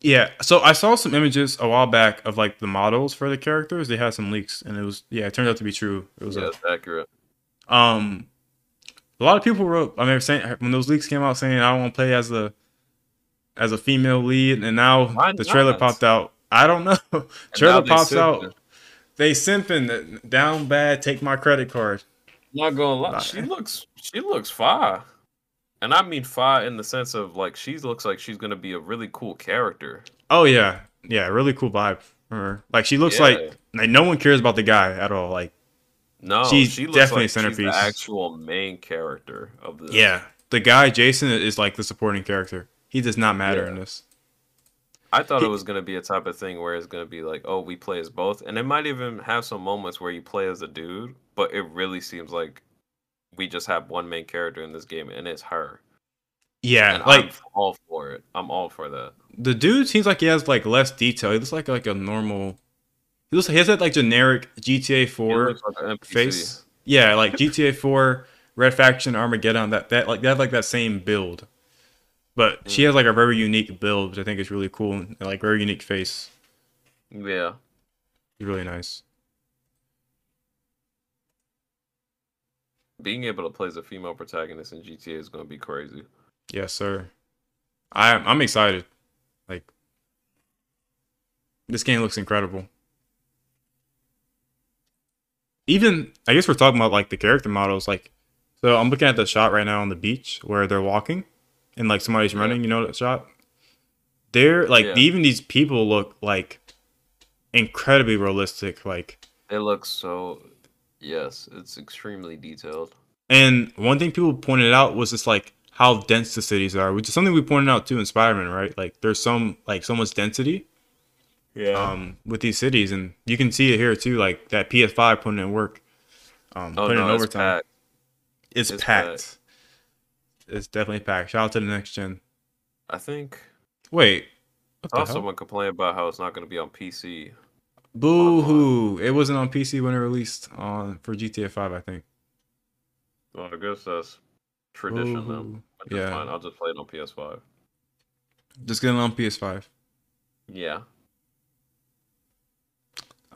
[0.01, 3.37] Yeah, so I saw some images a while back of like the models for the
[3.37, 3.87] characters.
[3.87, 6.07] They had some leaks, and it was yeah, it turned out to be true.
[6.19, 7.09] It was Yeah, accurate.
[7.69, 8.27] Um,
[9.19, 9.93] a lot of people wrote.
[9.97, 12.31] I mean, saying when those leaks came out, saying I don't want to play as
[12.31, 12.53] a
[13.57, 15.79] as a female lead, and now Why the trailer not?
[15.79, 16.33] popped out.
[16.51, 16.97] I don't know.
[17.55, 18.17] Trailer pops simping.
[18.45, 18.55] out.
[19.17, 21.01] They simping down bad.
[21.01, 22.03] Take my credit card.
[22.53, 25.03] Not gonna lie, she looks she looks fire,
[25.81, 28.73] and I mean fire in the sense of like she looks like she's gonna be
[28.73, 30.03] a really cool character.
[30.29, 31.99] Oh yeah, yeah, really cool vibe.
[32.73, 33.23] Like she looks Yeah.
[33.25, 35.31] like like no one cares about the guy at all.
[35.31, 35.51] Like
[36.21, 37.57] No, She's she looks definitely like centerpiece.
[37.71, 39.91] the actual main character of this.
[39.93, 42.67] yeah, the guy Jason is like the supporting character.
[42.87, 43.69] He does not matter Yeah.
[43.69, 44.03] in this.
[45.13, 47.21] I thought He- it was gonna be a type of thing where it's gonna be
[47.21, 50.21] like, oh, we play as both, and it might even have some moments where you
[50.21, 52.61] play as a dude, but it really seems like
[53.37, 55.81] we just have one main character in this game, and it's her.
[56.63, 58.23] Yeah, And like I'm all for it.
[58.33, 59.13] I'm all for that.
[59.37, 61.31] the dude seems like he has like less detail.
[61.31, 62.57] He looks like like a normal.
[63.31, 66.63] He looks he has that like generic GTA Four like face.
[66.83, 69.71] Yeah, like GTA Four, Red Faction, Armageddon.
[69.71, 71.47] That that like they have like that same build,
[72.35, 72.87] but she Mm.
[72.87, 75.61] has like a very unique build, which I think is really cool and like very
[75.61, 76.31] unique face.
[77.11, 77.55] Yeah.
[78.39, 79.03] It's really nice.
[83.01, 86.03] Being able to play as a female protagonist in GTA is gonna be crazy.
[86.51, 87.11] Yes, sir.
[87.91, 88.85] I I'm excited.
[89.49, 89.71] Like
[91.67, 92.67] this game looks incredible.
[95.67, 97.87] Even I guess we're talking about like the character models.
[97.87, 98.11] Like,
[98.61, 101.23] so I'm looking at the shot right now on the beach where they're walking,
[101.77, 102.39] and like somebody's Yeah.
[102.41, 102.63] running.
[102.63, 103.25] You know that shot?
[104.31, 104.95] They're like Yeah.
[104.97, 106.59] even these people look like
[107.53, 108.85] incredibly realistic.
[108.85, 110.41] Like, It looks so.
[110.99, 112.95] Yes, it's extremely detailed.
[113.29, 117.07] and one thing people pointed out was just like how dense the cities are, which
[117.07, 118.75] is something we pointed out too in Spider-Man, right?
[118.77, 120.67] Like, there's some like so much density
[121.55, 121.71] Yeah.
[121.81, 124.17] um, with these cities, and you can see it here too.
[124.17, 125.81] Like that PS5 putting in work,
[126.55, 127.57] um, oh putting in no, it's overtime.
[127.57, 127.67] packed.
[128.51, 129.07] It's, It's packed.
[129.07, 129.37] packed.
[130.47, 131.31] It's definitely packed.
[131.31, 132.21] Shout out to the next gen.
[132.89, 133.41] I think
[133.91, 134.27] Wait,
[134.81, 135.15] what I the saw hell?
[135.15, 137.31] someone complain about how it's not gonna be on PC.
[137.95, 138.97] Boo hoo!
[138.99, 142.03] It wasn't on PC when it released on for GTA 5, I think.
[143.33, 144.19] Well, I guess that's
[144.73, 145.13] tradition.
[145.25, 145.61] Boo-hoo.
[145.89, 146.09] Which Yeah.
[146.09, 146.27] fine.
[146.27, 147.41] I'll just play it on PS5.
[148.65, 149.67] Just get it on PS5.
[150.47, 150.81] Yeah.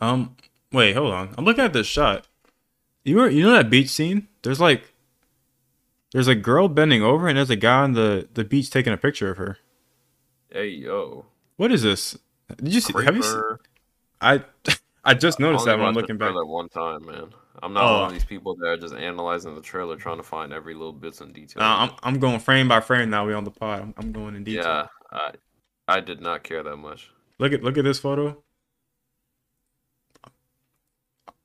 [0.02, 0.36] Um,
[0.72, 1.34] wait, hold on.
[1.38, 2.28] I'm looking at this shot.
[3.04, 4.28] You were, you know that beach scene?
[4.44, 4.94] There's like,
[6.14, 8.98] there's a girl bending over, and there's a guy on the the beach taking a
[8.98, 9.58] picture of her.
[10.52, 11.26] Hey yo.
[11.58, 12.18] What is this?
[12.58, 12.94] Did you see?
[13.04, 13.42] Have you seen?
[14.22, 14.44] I
[15.04, 16.30] I just noticed I that when I'm looking back.
[16.30, 17.34] trailer One time, man.
[17.62, 17.94] I'm not Oh.
[18.02, 20.94] one of these people that are just analyzing the trailer, trying to find every little
[20.94, 21.62] bits and details.
[21.62, 23.26] Uh, I'm I'm going frame by frame now.
[23.28, 23.82] We on the pod.
[23.82, 24.64] I'm, I'm going in detail.
[24.64, 25.32] yeah, I,
[25.88, 27.12] I did not care that much.
[27.38, 28.42] Look at look at this photo.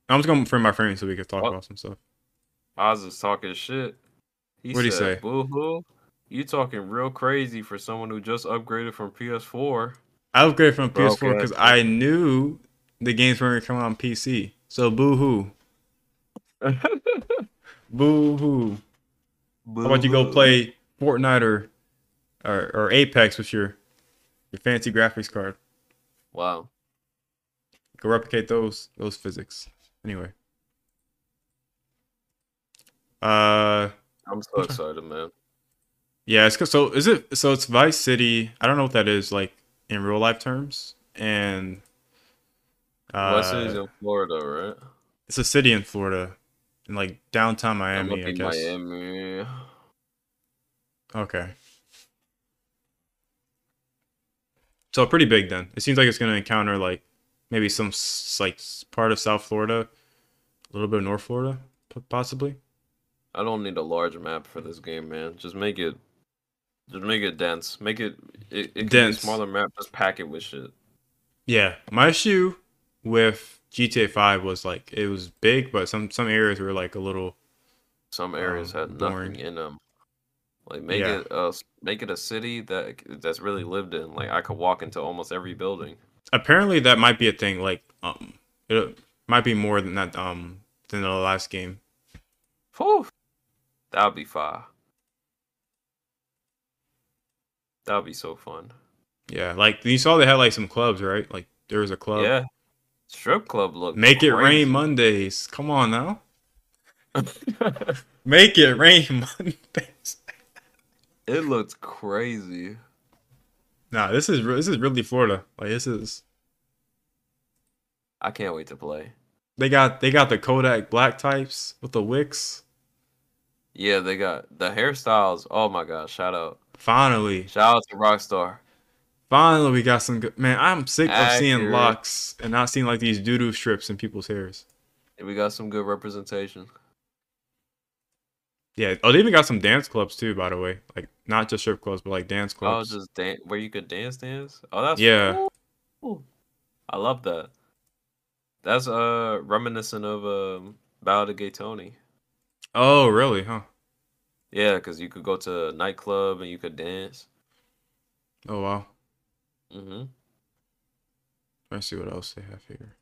[0.09, 1.49] I'm just going frame my friend so we can talk What?
[1.49, 1.97] about some stuff.
[2.77, 3.95] Oz is talking shit.
[4.61, 5.15] He What'd he say?
[5.21, 5.83] Boo hoo.
[6.29, 9.93] You talking real crazy for someone who just upgraded from PS4.
[10.33, 11.33] I upgraded from PS4 Okay.
[11.33, 12.59] because I knew
[12.99, 14.51] the games weren't coming on PC.
[14.67, 15.51] So boo hoo,
[17.89, 18.77] boo hoo.
[19.75, 21.69] How about you go play Fortnite or,
[22.43, 23.77] or or Apex with your
[24.51, 25.55] your fancy graphics card?
[26.33, 26.69] Wow.
[28.01, 29.69] Go replicate those those physics.
[30.05, 30.31] Anyway,
[33.23, 33.89] Uh,
[34.27, 35.31] I'm so excited, man.
[36.27, 36.45] yeah.
[36.45, 37.35] It's 'cause- so is it?
[37.35, 38.51] So it's Vice City.
[38.61, 39.55] I don't know what that is like
[39.89, 41.81] in real life terms, and
[43.13, 44.77] West City's uh, in Florida, right?
[45.27, 46.37] it's a city in Florida,
[46.87, 48.17] in like downtown Miami.
[48.17, 48.55] might I guess.
[48.55, 49.47] Miami.
[51.15, 51.55] Okay.
[54.93, 55.71] So pretty big then.
[55.75, 57.01] It seems like it's gonna encounter like
[57.51, 57.91] maybe some
[58.39, 58.59] like
[58.91, 59.87] part of South Florida, a
[60.75, 61.59] little bit of North Florida,
[62.09, 62.57] possibly.
[63.33, 65.35] I don't need a large map for this game, man.
[65.37, 65.95] Just make it,
[66.89, 67.81] just make it dense.
[67.81, 68.15] Make it,
[68.51, 69.19] it, it a Dense.
[69.21, 69.71] smaller map.
[69.77, 70.71] Just pack it with shit.
[71.47, 72.55] Yeah, my issue
[73.03, 76.99] with GTA 5 was like it was big, but some some areas were like a
[76.99, 77.35] little
[78.11, 79.33] Some areas Um, had boring.
[79.33, 79.77] nothing in them.
[80.69, 81.19] Like make Yeah.
[81.21, 81.51] it uh
[81.81, 84.13] make it a city that that's really lived in.
[84.13, 85.97] Like I could walk into almost every building.
[86.33, 88.33] apparently that might be a thing like um
[88.69, 88.97] it
[89.27, 91.79] might be more than that um than the last game.
[92.77, 93.07] Whew.
[93.91, 94.63] That would be fire.
[97.85, 98.71] That would be so fun.
[99.29, 101.31] Yeah, like you saw they had like some clubs, right?
[101.31, 102.23] Like there was a club.
[102.23, 102.43] Yeah.
[103.07, 103.95] Strip club look.
[103.95, 105.47] Make it rain Mondays.
[105.47, 106.21] Come on now.
[108.25, 110.17] Make it rain Mondays.
[111.27, 112.77] it looks crazy.
[113.91, 115.43] Nah, this is this is really Florida.
[115.59, 116.23] Like this is
[118.21, 119.13] I can't wait to play.
[119.57, 122.63] They got they got the Kodak Black types with the wicks.
[123.73, 125.47] Yeah, they got the hairstyles.
[125.51, 126.59] Oh my god, shout out.
[126.77, 128.57] Finally, Shout out to Rockstar.
[129.29, 130.57] finally we got some good man.
[130.59, 134.27] I'm sick of seeing locks and not seeing like these doo doo strips in people's
[134.27, 134.65] hairs.
[135.23, 136.67] We got some good representation.
[138.75, 138.95] Yeah.
[139.03, 140.79] Oh, they even got some dance clubs too, by the way.
[140.95, 142.93] Like not just strip clubs, but like dance oh, clubs.
[142.93, 144.61] Oh, just dan- where you could dance, dance.
[144.73, 145.47] Oh, that's Yeah.
[146.01, 146.23] cool.
[146.89, 147.49] I love that.
[148.65, 151.95] That's uh reminiscent of um Ballad of Gay Tony.
[152.73, 153.43] Oh, really?
[153.43, 153.61] Huh?
[154.51, 157.27] Yeah, because you could go to a nightclub and you could dance.
[158.49, 158.85] Oh wow.
[159.73, 160.03] Mm-hmm.
[161.71, 162.95] Let's see what else they have here.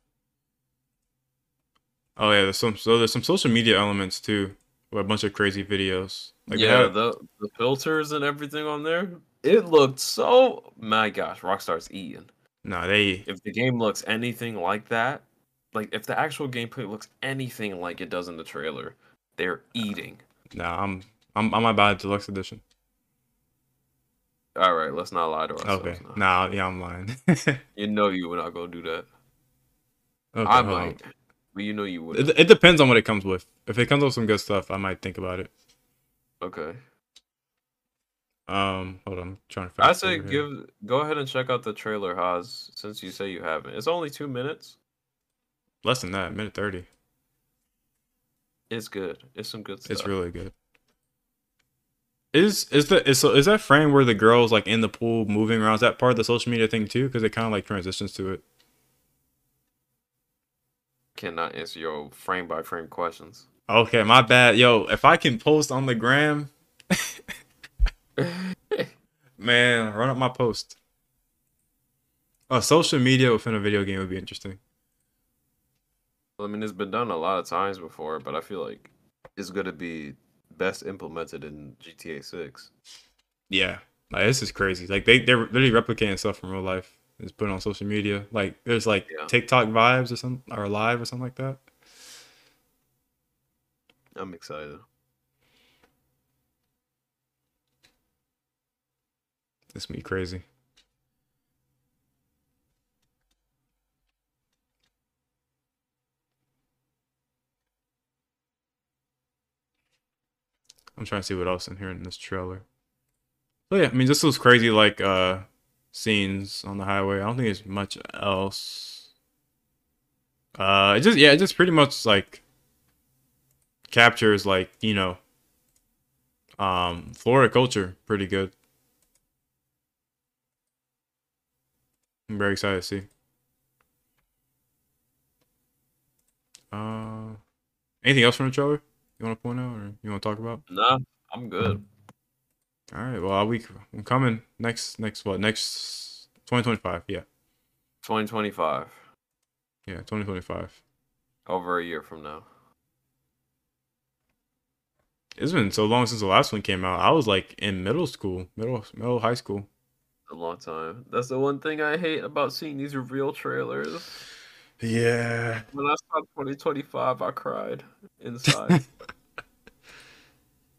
[2.16, 4.54] Oh yeah, there's some so there's some social media elements too,
[4.92, 6.32] with a bunch of crazy videos.
[6.46, 9.10] Like yeah, the the filters and everything on there.
[9.42, 10.72] It looked so.
[10.78, 12.28] My gosh, Rockstar's eating.
[12.64, 15.22] nah, they If the game looks anything like that,
[15.74, 18.94] like if the actual gameplay looks anything like it does in the trailer,
[19.36, 20.18] they're eating.
[20.54, 21.02] nah, I'm
[21.36, 22.60] I'm I'm about deluxe edition.
[24.56, 25.86] All right, let's not lie to ourselves.
[25.86, 26.46] Okay, now.
[26.46, 27.16] nah, yeah, I'm lying.
[27.76, 29.06] You know you would not go do that.
[30.46, 30.86] I hold on.
[30.86, 31.02] might,
[31.54, 32.18] but you know you would.
[32.20, 33.46] It, it depends on what it comes with.
[33.66, 35.50] If it comes with some good stuff, I might think about it.
[36.42, 36.74] Okay,
[38.48, 39.74] Um, hold on, I'm trying to.
[39.84, 42.70] I say give go ahead and check out the trailer, Haas.
[42.74, 44.76] Since you say you haven't, it's only two minutes.
[45.84, 46.84] Less than that, minute thirty.
[48.70, 49.22] It's good.
[49.34, 49.90] It's some good stuff.
[49.90, 50.52] It's really good.
[52.32, 55.62] Is is the is is that frame where the girl's like in the pool moving
[55.62, 55.74] around?
[55.74, 57.06] Is that part of the social media thing too?
[57.06, 58.42] Because it kind of like transitions to it.
[61.16, 63.46] Cannot answer your frame by frame questions.
[63.68, 64.58] Okay, my bad.
[64.58, 66.50] Yo, if I can post on the gram,
[69.38, 70.76] man, run up my post.
[72.50, 74.58] A social media within a video game would be interesting.
[76.38, 78.90] I mean, it's been done a lot of times before, but I feel like
[79.36, 80.14] it's gonna be
[80.56, 82.70] best implemented in GTA Six.
[83.48, 83.78] Yeah,
[84.10, 84.86] like this is crazy.
[84.86, 86.96] Like they they're literally replicating stuff from real life.
[87.20, 88.26] It's put on social media.
[88.32, 89.26] Like there's like Yeah.
[89.26, 91.58] TikTok vibes or something or live or something like that.
[94.16, 94.80] I'm excited.
[99.74, 100.42] This be crazy.
[111.04, 112.62] I'm trying to see what else in here in this trailer.
[113.68, 115.40] But yeah, I mean, this was crazy like uh
[115.92, 117.16] scenes on the highway.
[117.16, 119.10] I don't think there's much else.
[120.58, 122.42] Uh, it just yeah, it just pretty much like
[123.90, 125.18] captures like you know
[126.58, 128.52] um Florida culture pretty good.
[132.30, 133.02] I'm very excited to see.
[136.72, 137.34] Uh,
[138.02, 138.80] anything else from the trailer
[139.18, 140.62] you want to point out or you want to talk about?
[140.70, 140.98] Nah,
[141.32, 141.84] I'm good.
[142.94, 147.04] All right, well, week I'm coming next next what next 2025?
[147.08, 147.20] Yeah,
[148.02, 148.88] 2025,
[149.86, 150.82] yeah, 2025.
[151.46, 152.44] over a year from now.
[155.36, 157.00] It's been so long since the last one came out.
[157.00, 159.68] I was like in middle school, middle middle high school.
[160.30, 161.04] A long time.
[161.10, 164.02] That's the one thing I hate about seeing these reveal trailers.
[164.80, 165.62] Yeah.
[165.72, 167.84] When I saw 2025, I cried
[168.20, 168.84] inside.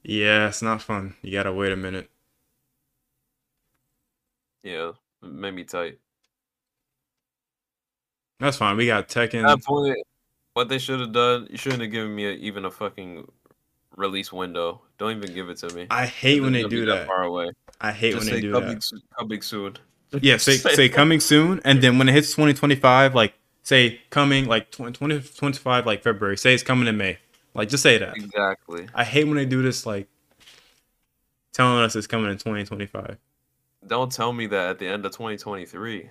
[0.08, 1.16] Yeah, it's not fun.
[1.24, 2.12] You gotta wait a minute.
[4.62, 4.92] Yeah,
[5.24, 5.98] it made me tight.
[8.40, 8.78] That's fine.
[8.78, 9.42] We got Tekken.
[9.44, 9.98] At that point,
[10.54, 13.28] what they should have done, you shouldn't have given me a, even a fucking
[13.96, 14.82] release window.
[15.00, 15.88] Don't even give it to me.
[15.90, 17.08] I hate when they do that.
[17.08, 17.50] Far away.
[17.82, 19.02] I hate Just when they do coming, that.
[19.18, 19.78] coming soon.
[20.22, 23.34] Yeah, say say coming soon, and then when it hits 2025, like
[23.66, 26.38] say coming like 20, 2025, like February.
[26.38, 27.18] Say it's coming in May.
[27.54, 28.16] Like just say that.
[28.16, 28.88] Exactly.
[28.94, 30.08] I hate when they do this, like
[31.52, 33.18] telling us it's coming in 2025.
[33.88, 36.10] Don't tell me that at the end of 2023.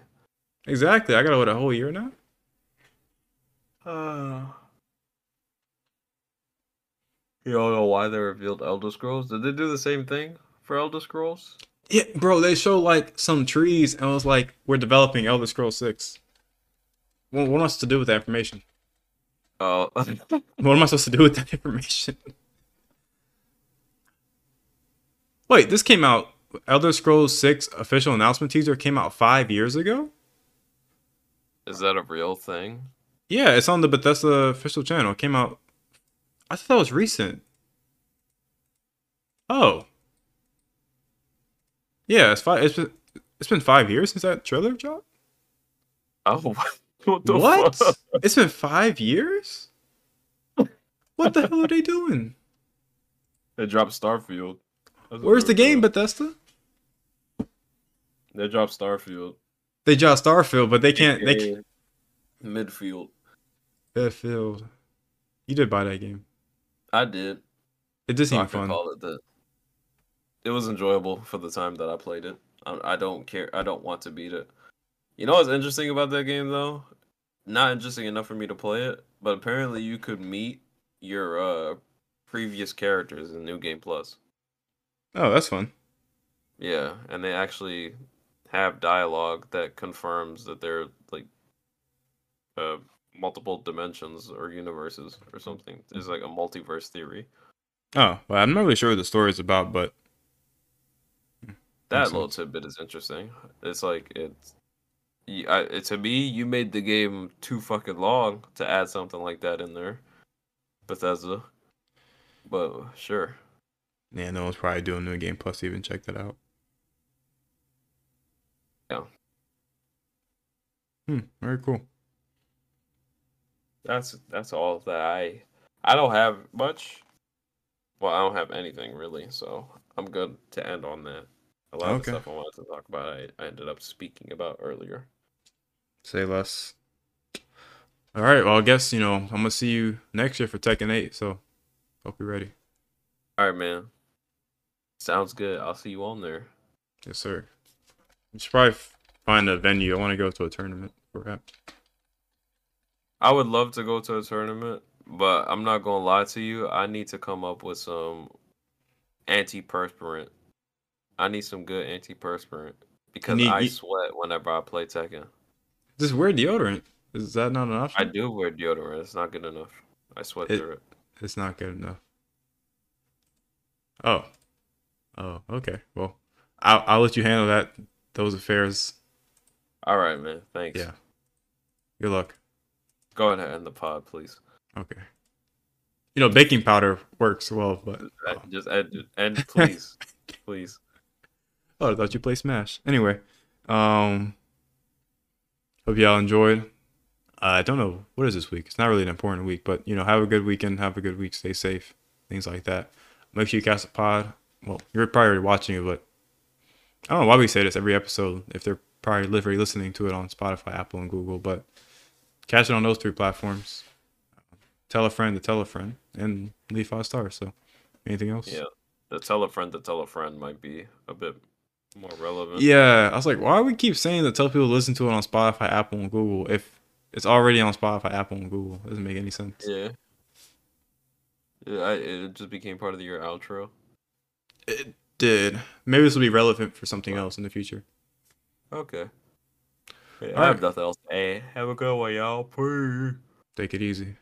[0.66, 1.14] Exactly.
[1.14, 2.10] I gotta wait a whole year now.
[3.84, 4.46] Uh,
[7.44, 9.28] you don't know why they revealed Elder Scrolls?
[9.28, 11.58] Did they do the same thing for Elder Scrolls?
[11.90, 12.40] Yeah, bro.
[12.40, 16.18] They show like some trees, and it was like we're developing Elder Scrolls Six.
[17.34, 18.62] What, what am I supposed to do with that information?
[19.58, 22.16] Oh, What am I supposed to do with that information?
[25.48, 26.28] Wait, this came out.
[26.68, 30.10] Elder Scrolls 6 official announcement teaser came out five years ago?
[31.66, 32.82] is that a real thing?
[33.28, 35.12] Yeah, it's on the Bethesda official channel.
[35.12, 35.58] It came out.
[36.48, 37.42] I thought that was recent.
[39.50, 39.86] Oh.
[42.06, 42.62] Yeah, it's five.
[42.62, 42.92] It's been,
[43.40, 45.06] it's been five years since that trailer dropped.
[46.26, 46.54] Oh,
[47.04, 47.24] what?
[47.26, 47.74] The What?
[47.74, 47.96] fuck?
[48.22, 49.68] It's been five years.
[51.16, 52.34] What the hell are they doing?
[53.56, 54.58] They dropped Starfield.
[55.10, 55.92] That's Where's the game, doing.
[55.92, 56.34] Bethesda?
[58.34, 59.36] They dropped Starfield.
[59.84, 61.24] They dropped Starfield, but they can't.
[61.24, 61.58] They can't.
[61.58, 63.08] AKA midfield.
[63.94, 64.66] Battlefield.
[65.46, 66.24] You did buy that game.
[66.92, 67.38] I did.
[68.08, 68.68] It did So I seem could fun.
[68.68, 69.18] call it that.
[70.44, 72.36] It was enjoyable for the time that I played it.
[72.66, 73.50] I, I don't care.
[73.54, 74.50] I don't want to beat it.
[75.16, 76.82] You know what's interesting about that game though?
[77.46, 80.60] Not interesting enough for me to play it, but apparently you could meet
[81.00, 81.74] your uh
[82.26, 84.16] previous characters in New Game Plus.
[85.14, 85.72] Oh, that's fun.
[86.58, 87.94] Yeah, and they actually
[88.50, 91.26] have dialogue that confirms that they're like
[92.56, 92.76] uh
[93.14, 95.82] multiple dimensions or universes or something.
[95.92, 97.26] It's like a multiverse theory.
[97.96, 99.94] Oh, well, I'm not really sure what the story is about, but
[101.88, 103.30] That little tidbit is interesting.
[103.62, 104.54] It's like it's,
[105.28, 109.60] I, to me, you made the game too fucking long to add something like that
[109.60, 110.00] in there,
[110.86, 111.42] Bethesda.
[112.48, 113.36] But sure,
[114.12, 116.36] yeah, no one's probably doing New Game Plus even check that out.
[118.90, 119.04] Yeah.
[121.08, 121.20] Hmm.
[121.40, 121.80] Very cool.
[123.84, 125.42] that's that's all that I.
[125.84, 127.02] I don't have much.
[128.00, 129.66] Well, I don't have anything really, so
[129.98, 131.26] I'm good to end on that.
[131.74, 132.12] A lot of Okay.
[132.12, 135.08] the stuff I wanted to talk about, I, I ended up speaking about earlier.
[136.04, 136.74] Say less.
[138.14, 138.44] All right.
[138.44, 141.14] Well, I guess you know I'm gonna see you next year for Tekken 8.
[141.14, 141.40] So
[142.06, 142.52] hope you're ready.
[143.36, 143.86] All right, man.
[145.00, 145.58] Sounds good.
[145.58, 146.46] I'll see you on there.
[147.04, 147.46] Yes, sir.
[148.32, 148.76] You should probably
[149.26, 149.96] find a venue.
[149.96, 151.52] I want to go to a tournament, perhaps.
[153.20, 156.68] I would love to go to a tournament, but I'm not gonna lie to you.
[156.68, 158.30] I need to come up with some
[159.26, 160.28] antiperspirant.
[161.18, 162.72] I need some good antiperspirant
[163.12, 165.26] because need- I sweat whenever I play Tekken.
[165.98, 166.82] Just wear deodorant.
[167.12, 167.94] Is that not enough?
[167.96, 169.00] I do wear deodorant.
[169.02, 169.70] It's not good enough.
[170.16, 170.82] I sweat It- through it.
[171.20, 172.00] It's not good enough.
[174.02, 174.24] Oh.
[175.16, 175.80] Oh, okay.
[175.94, 176.16] Well,
[176.60, 177.72] I'll I'll let you handle that.
[178.14, 178.94] Those affairs.
[179.84, 180.42] All right, man.
[180.52, 180.78] Thanks.
[180.80, 180.92] Yeah.
[182.02, 182.34] Good luck.
[183.14, 184.40] Go ahead and end the pod, please.
[184.76, 185.00] Okay.
[186.16, 189.06] You know, baking powder works well, but Uh, Just end, it.
[189.16, 189.96] end, please,
[190.46, 190.78] please.
[191.84, 192.80] Oh, I thought you play Smash.
[192.86, 193.20] Anyway,
[193.68, 194.34] um,
[195.86, 196.70] hope y'all enjoyed.
[197.42, 198.66] Uh, I don't know what is this week.
[198.66, 200.80] It's not really an important week, but you know, have a good weekend.
[200.80, 201.34] Have a good week.
[201.34, 201.94] Stay safe.
[202.28, 202.90] Things like that.
[203.34, 204.32] Make sure you cast a pod.
[204.66, 206.02] Well, you're probably already watching it, but
[207.08, 208.44] I don't know why we say this every episode.
[208.54, 211.64] If they're probably literally listening to it on Spotify, Apple, and Google, but
[212.46, 213.84] catch it on those three platforms.
[214.88, 217.34] Tell a friend to tell a friend, and leave five stars.
[217.34, 217.52] So,
[218.06, 218.48] anything else?
[218.48, 218.64] Yeah.
[219.10, 221.36] The tell a friend to tell a friend might be a bit
[221.94, 222.60] more relevant.
[222.60, 225.12] Yeah, I was like, why we keep saying that tell people to listen to it
[225.12, 226.80] on Spotify, Apple, and Google if
[227.12, 228.80] it's already on Spotify, Apple, and Google?
[228.84, 229.64] It doesn't make any sense.
[229.66, 229.88] Yeah.
[231.66, 233.70] Yeah, I, it just became part of your outro.
[234.66, 235.60] It did.
[235.86, 237.84] Maybe this will be relevant for something else in the future.
[238.72, 239.08] Okay.
[240.20, 240.62] Yeah, I have right.
[240.62, 240.96] nothing else.
[241.10, 242.44] Hey, have a good one, y'all.
[242.44, 243.14] Peace.
[243.56, 244.16] Take it easy.